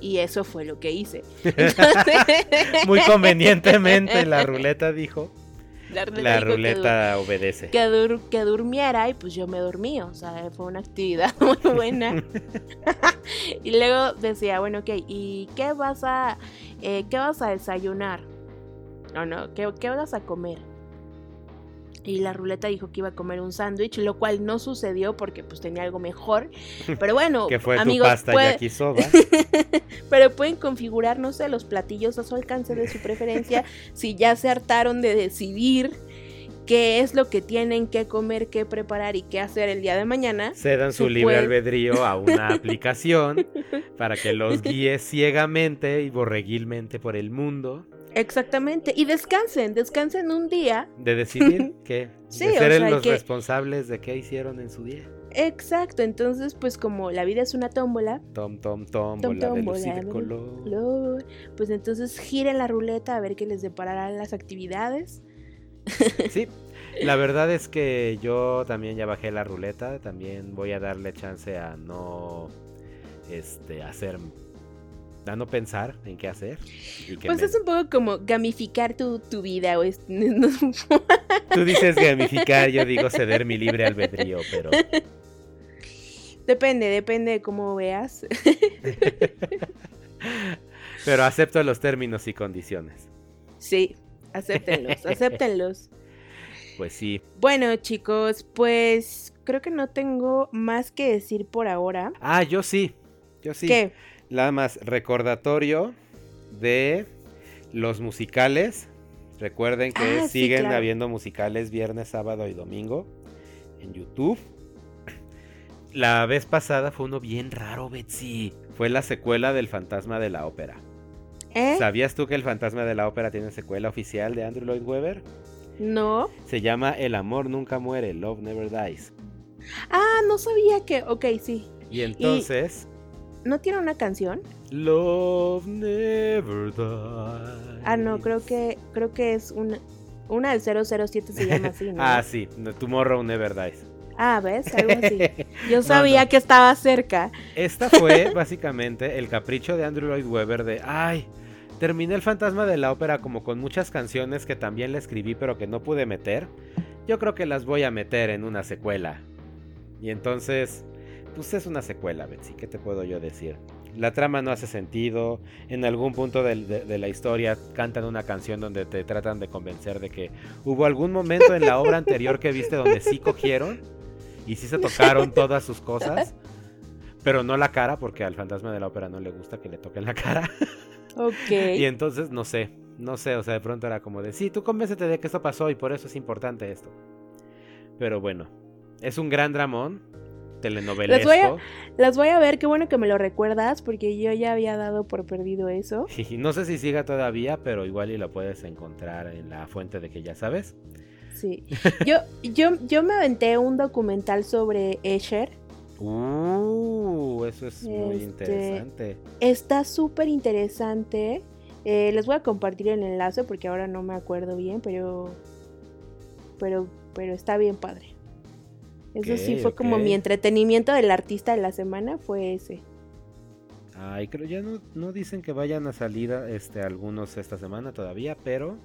[0.00, 1.22] Y eso fue lo que hice.
[1.44, 2.46] Entonces-
[2.86, 5.30] Muy convenientemente la ruleta dijo.
[5.92, 7.70] La ruleta, La que obedece.
[7.70, 11.56] que, dur- que durmiera y pues yo me dormí, o sea, fue una actividad muy
[11.74, 12.14] buena.
[13.64, 16.38] y luego decía, bueno, ok, ¿y qué vas a,
[16.82, 18.20] eh, qué vas a desayunar?
[19.14, 20.58] No, no, ¿qué, qué vas a comer?
[22.02, 25.44] Y la ruleta dijo que iba a comer un sándwich, lo cual no sucedió porque
[25.44, 26.50] pues tenía algo mejor.
[26.98, 29.02] Pero bueno, Que fue amigos, tu pasta puede- yakisoba.
[30.10, 33.64] pero pueden configurar, no sé, los platillos a su alcance de su preferencia.
[33.92, 35.92] si ya se hartaron de decidir
[36.66, 40.04] qué es lo que tienen que comer, qué preparar y qué hacer el día de
[40.04, 40.54] mañana.
[40.54, 43.46] Se dan su libre albedrío a una aplicación
[43.98, 48.92] para que los guíe ciegamente y borreguilmente por el mundo Exactamente.
[48.96, 50.88] Y descansen, descansen un día.
[50.98, 54.70] de decidir qué, Sí, de o ser sea, los que- responsables de qué hicieron en
[54.70, 55.08] su día.
[55.32, 56.02] Exacto.
[56.02, 60.08] Entonces, pues como la vida es una tómbola, Tom, tom, tom, Tom, bola tom, de
[60.08, 60.66] color.
[60.68, 61.18] lo-
[61.56, 65.22] pues entonces giren la ruleta a ver qué les depararán las actividades.
[66.30, 66.46] Sí,
[67.02, 71.56] la verdad es que yo también ya bajé la ruleta, también voy a darle chance
[71.56, 72.48] a no
[73.30, 74.18] este hacer
[75.26, 76.58] a no pensar en qué hacer
[77.08, 79.74] y que Pues me- es un poco como gamificar tu, tu vida.
[79.78, 80.00] O es-
[81.52, 84.70] tú dices gamificar, yo digo ceder mi libre albedrío, pero
[86.46, 88.26] depende, depende de cómo veas.
[91.04, 93.08] pero acepto los términos y condiciones.
[93.58, 93.96] Sí,
[94.32, 95.90] acéptenlos, acéptenlos.
[96.76, 97.20] Pues sí.
[97.38, 102.10] Bueno, chicos, pues creo que no tengo más que decir por ahora.
[102.22, 102.94] Ah, yo sí.
[103.42, 103.66] Yo sí.
[103.66, 103.92] ¿Qué?
[104.30, 105.92] Nada más recordatorio
[106.60, 107.06] de
[107.72, 108.88] los musicales.
[109.38, 110.76] Recuerden que Ah, sí, siguen claro.
[110.76, 113.06] habiendo musicales viernes, sábado y domingo
[113.80, 114.38] en YouTube.
[115.92, 118.52] La vez pasada fue uno bien raro, Betsy.
[118.76, 120.76] Fue la secuela del Fantasma de la Ópera.
[121.54, 121.74] ¿Eh?
[121.78, 125.22] ¿Sabías tú que el Fantasma de la Ópera tiene secuela oficial de Andrew Lloyd Webber?
[125.80, 126.28] No.
[126.46, 129.12] Se llama El amor nunca muere, Love Never Dies.
[129.90, 131.02] Ah, no sabía que.
[131.02, 131.66] Ok, sí.
[131.90, 132.86] Y entonces,
[133.44, 134.40] ¿No tiene una canción?
[134.70, 137.80] Love Never Dies.
[137.84, 139.78] Ah, no, creo que creo que es una
[140.30, 142.02] una del 007 se llama así, ¿no?
[142.02, 143.84] Ah, sí, Tomorrow Never Dies.
[144.16, 144.72] Ah, ¿ves?
[144.74, 145.18] Algo así.
[145.70, 146.28] Yo sabía no.
[146.28, 147.32] que estaba cerca.
[147.56, 151.26] Esta fue básicamente el capricho de Andrew Lloyd Webber de, ay,
[151.78, 155.58] terminé el fantasma de la ópera como con muchas canciones que también le escribí pero
[155.58, 156.46] que no pude meter.
[157.08, 159.22] Yo creo que las voy a meter en una secuela.
[160.00, 160.84] Y entonces,
[161.40, 163.56] pues es una secuela, Betsy, ¿qué te puedo yo decir?
[163.96, 165.40] La trama no hace sentido.
[165.68, 170.10] En algún punto de la historia cantan una canción donde te tratan de convencer de
[170.10, 170.30] que
[170.64, 173.80] hubo algún momento en la obra anterior que viste donde sí cogieron
[174.46, 176.34] y sí se tocaron todas sus cosas.
[177.24, 179.78] Pero no la cara, porque al fantasma de la ópera no le gusta que le
[179.78, 180.48] toquen la cara.
[181.16, 181.50] Ok.
[181.50, 184.62] Y entonces, no sé, no sé, o sea, de pronto era como de, sí, tú
[184.62, 186.90] convéncete de que esto pasó y por eso es importante esto.
[187.98, 188.46] Pero bueno,
[189.00, 190.02] es un gran dramón,
[190.60, 191.28] telenovelesco.
[191.28, 191.56] voy a-
[191.96, 195.04] Las voy a ver, qué bueno que me lo recuerdas, porque yo ya había dado
[195.04, 196.06] por perdido eso.
[196.30, 200.00] Y no sé si siga todavía, pero igual y lo puedes encontrar en la fuente
[200.00, 200.74] de que ya sabes.
[201.34, 201.64] Sí.
[202.06, 205.50] Yo, yo, yo me aventé un documental sobre Escher.
[205.98, 209.16] Uh, eso es muy Este, interesante.
[209.40, 211.42] Está súper interesante.
[211.84, 215.30] Eh, les voy a compartir el enlace porque ahora no me acuerdo bien, pero.
[216.58, 218.09] Pero, pero está bien padre.
[219.14, 222.80] Eso sí fue como mi entretenimiento del artista de la semana, fue ese.
[223.96, 228.36] Ay, creo ya no, no dicen que vayan a salir este, algunos esta semana todavía,
[228.42, 228.76] pero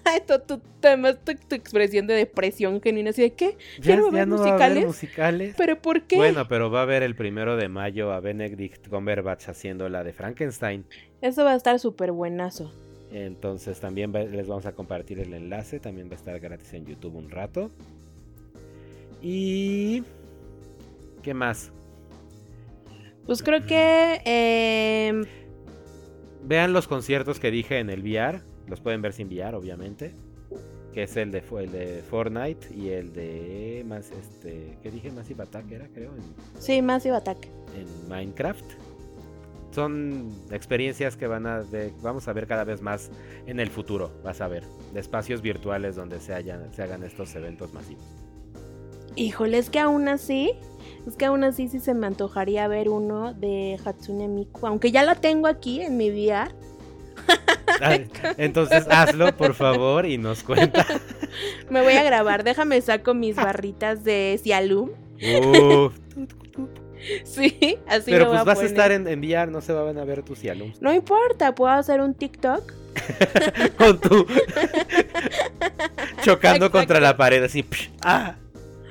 [0.04, 3.56] Ay, tu, tu- tu- expresión de depresión genuina, así de ¿qué?
[3.80, 4.86] ya, no va a ya haber no va a haber musicales?
[4.86, 5.54] musicales.
[5.56, 6.16] ¿Pero por qué?
[6.16, 10.12] Bueno, pero va a haber el primero de mayo a Benedict Cumberbatch haciendo la de
[10.12, 10.84] Frankenstein.
[11.20, 12.72] Eso va a estar súper buenazo.
[13.12, 15.80] Entonces también va- les vamos a compartir el enlace.
[15.80, 17.70] También va a estar gratis en YouTube un rato.
[19.22, 20.02] Y...
[21.22, 21.70] ¿Qué más?
[23.26, 24.20] Pues creo que.
[24.24, 25.24] em,
[26.42, 28.40] Vean los conciertos que dije en el VR.
[28.66, 30.14] Los pueden ver sin VR, obviamente.
[30.94, 33.84] Que es el de, el de Fortnite y el de...
[33.86, 35.12] Más, este, ¿Qué dije?
[35.12, 36.12] Massive Attack era, creo.
[36.16, 36.22] En,
[36.58, 37.46] sí, Massive Attack.
[37.76, 38.64] en Minecraft.
[39.72, 43.08] Son experiencias que van a ver- vamos a ver cada vez más
[43.46, 47.32] en el futuro, vas a ver, de espacios virtuales donde se, hayan- se hagan estos
[47.36, 48.02] eventos masivos.
[49.16, 50.52] Híjole, es que aún así.
[51.06, 54.66] Es que aún así sí se me antojaría ver uno de Hatsune Miku.
[54.66, 56.52] Aunque ya lo tengo aquí en mi VR.
[57.80, 60.86] Ay, Entonces hazlo, por favor, y nos cuenta.
[61.70, 62.44] Me voy a grabar.
[62.44, 64.90] Déjame saco mis barritas de Cialum.
[65.16, 65.94] Uf,
[67.24, 69.72] Sí, así pero lo voy pues a vas a estar en, en VR, no se
[69.72, 70.82] van a ver tus alumnos.
[70.82, 72.74] No importa, puedo hacer un TikTok.
[73.78, 74.26] Con tu...
[76.22, 76.70] Chocando Exacto.
[76.72, 77.64] contra la pared, así.
[78.02, 78.36] ah.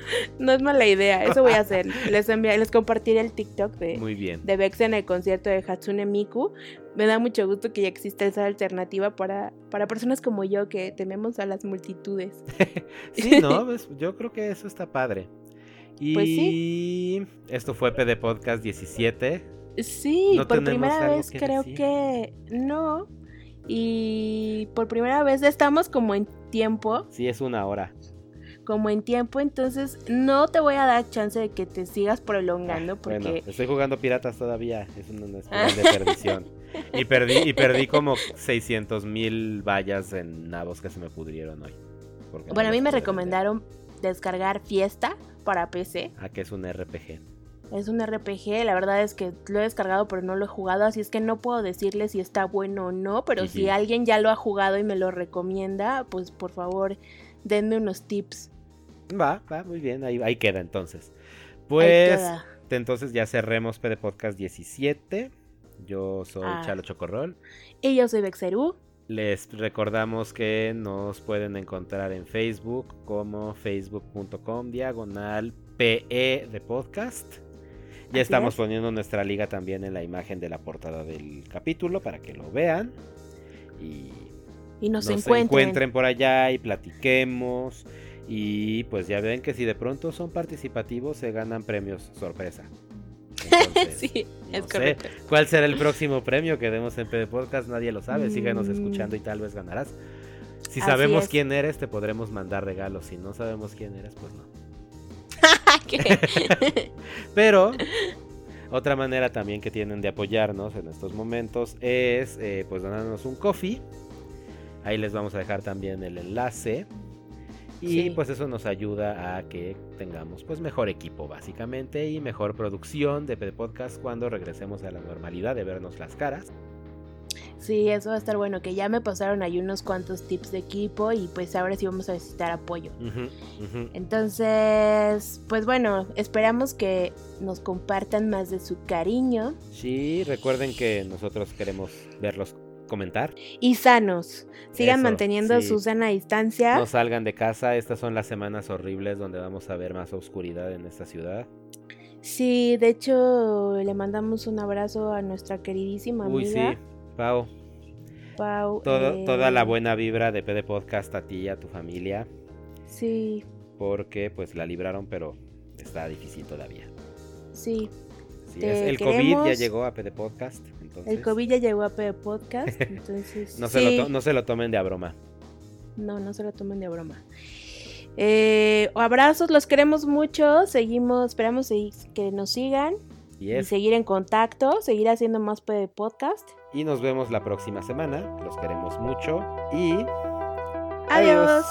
[0.39, 1.88] No es mala idea, eso voy a hacer.
[2.10, 4.45] Les enviaré, les compartiré el TikTok de, Muy bien.
[4.45, 6.53] de Vex en el concierto de Hatsune Miku.
[6.95, 10.91] Me da mucho gusto que ya exista esa alternativa para, para personas como yo que
[10.91, 12.43] tememos a las multitudes.
[13.14, 13.66] Sí, ¿no?
[13.66, 15.28] Pues, yo creo que eso está padre.
[15.99, 17.28] Y Pues sí.
[17.49, 19.43] esto fue PD Podcast 17.
[19.84, 21.76] Sí, ¿No por primera vez que creo decir?
[21.78, 23.07] que no.
[23.68, 27.05] Y por primera vez estamos como en tiempo.
[27.12, 27.93] Sí, es una hora.
[28.70, 32.93] Como en tiempo, entonces no te voy a dar chance de que te sigas prolongando
[32.93, 33.17] Ah, porque...
[33.17, 34.86] Bueno, estoy jugando piratas todavía.
[34.95, 36.45] Es una, de perdición.
[36.93, 41.74] Y perdí, y perdí como 600 mil vallas en nabos que se me pudrieron hoy.
[42.32, 43.63] no Bueno, a mí me recomendaron
[44.03, 46.11] descargar Fiesta para PC.
[46.20, 47.22] Ah, que es un RPG.
[47.72, 50.86] Es un RPG, la verdad es que lo he descargado pero no lo he jugado,
[50.86, 54.20] así es que no puedo decirle si está bueno o no, pero si alguien ya
[54.20, 56.99] lo ha jugado y me lo recomienda, pues por favor
[57.43, 58.51] denme unos tips.
[59.20, 60.03] Va, va, muy bien.
[60.03, 61.12] Ahí, ahí queda entonces.
[61.68, 62.45] Pues, queda.
[62.70, 65.32] entonces ya cerremos PD Podcast 17.
[65.86, 66.62] Yo soy Ah.
[66.66, 67.36] Chalo Chocorrol.
[67.82, 68.76] Y yo soy Bexerú.
[69.07, 77.38] Les recordamos que nos pueden encontrar en Facebook como facebook.com diagonal PE de podcast.
[78.12, 78.57] Ya Así estamos es.
[78.57, 82.51] poniendo nuestra liga también en la imagen de la portada del capítulo para que lo
[82.51, 82.91] vean.
[83.82, 84.12] Y
[84.82, 85.43] Y nos, nos encuentren.
[85.43, 87.86] encuentren por allá y platiquemos.
[88.32, 92.64] Y pues ya ven que si de pronto son participativos se ganan premios sorpresa.
[93.52, 94.70] Entonces, sí, es sé.
[94.70, 95.10] correcto.
[95.28, 97.68] ¿Cuál será el próximo premio que demos en PD Podcast?
[97.70, 98.30] Nadie lo sabe.
[98.30, 98.72] Síganos Mm.
[98.72, 99.88] escuchando y tal vez ganarás.
[100.70, 101.30] Si Así sabemos es.
[101.30, 103.08] quién eres, te podremos mandar regalos.
[103.08, 104.44] Si no sabemos quién eres, pues no.
[107.34, 107.72] Pero
[108.70, 113.36] otra manera también que tienen de apoyarnos en estos momentos es eh, pues donarnos un
[113.36, 113.82] coffee.
[114.84, 116.86] Ahí les vamos a dejar también el enlace.
[117.82, 118.10] Y Sí.
[118.10, 123.38] pues eso nos ayuda a que tengamos pues mejor equipo básicamente y mejor producción de
[123.54, 126.48] podcast cuando regresemos a la normalidad de vernos las caras.
[127.60, 130.60] sí, eso va a estar bueno, que ya me pasaron ahí unos cuantos tips de
[130.60, 132.90] equipo y pues ahora sí vamos a necesitar apoyo.
[133.94, 141.54] Entonces, pues bueno, esperamos que nos compartan más de su cariño Sí, recuerden que nosotros
[141.54, 142.56] queremos verlos
[142.90, 143.34] comentar.
[143.60, 144.48] y sanos.
[144.72, 145.68] Sigan Eso, manteniendo sí.
[145.68, 146.78] su sana distancia.
[146.78, 150.72] No salgan de casa, estas son las semanas horribles donde vamos a ver más oscuridad
[150.74, 151.48] en esta ciudad.
[152.22, 156.80] Sí, de hecho, le mandamos un abrazo a nuestra queridísima Uy, sí, amiga
[157.16, 157.48] Pau,
[158.38, 158.82] Pau.
[158.84, 162.28] todo- eh, toda la buena vibra de PD Podcast a ti y a tu familia,
[162.88, 163.44] Sí,
[163.78, 165.36] porque pues la libraron, pero
[165.78, 166.88] está difícil todavía.
[167.54, 167.90] sí.
[168.58, 168.82] Es.
[168.82, 170.66] El COVID ya llegó a PD Podcast,
[171.00, 173.60] entonces El COVID ya llegó a P Podcast, entonces.
[173.60, 173.97] no, se sí.
[173.97, 175.16] lo to- no se lo tomen de a broma.
[175.97, 177.24] No, no se lo tomen de broma.
[178.18, 180.66] Eh, abrazos, los queremos mucho.
[180.68, 181.70] Seguimos, esperamos
[182.14, 182.95] que nos sigan
[183.39, 186.47] Y, seguir en contacto, seguir haciendo más P podcast.
[186.74, 189.43] y nos vemos la próxima semana, los queremos mucho
[189.74, 189.93] y
[191.10, 191.66] Adiós.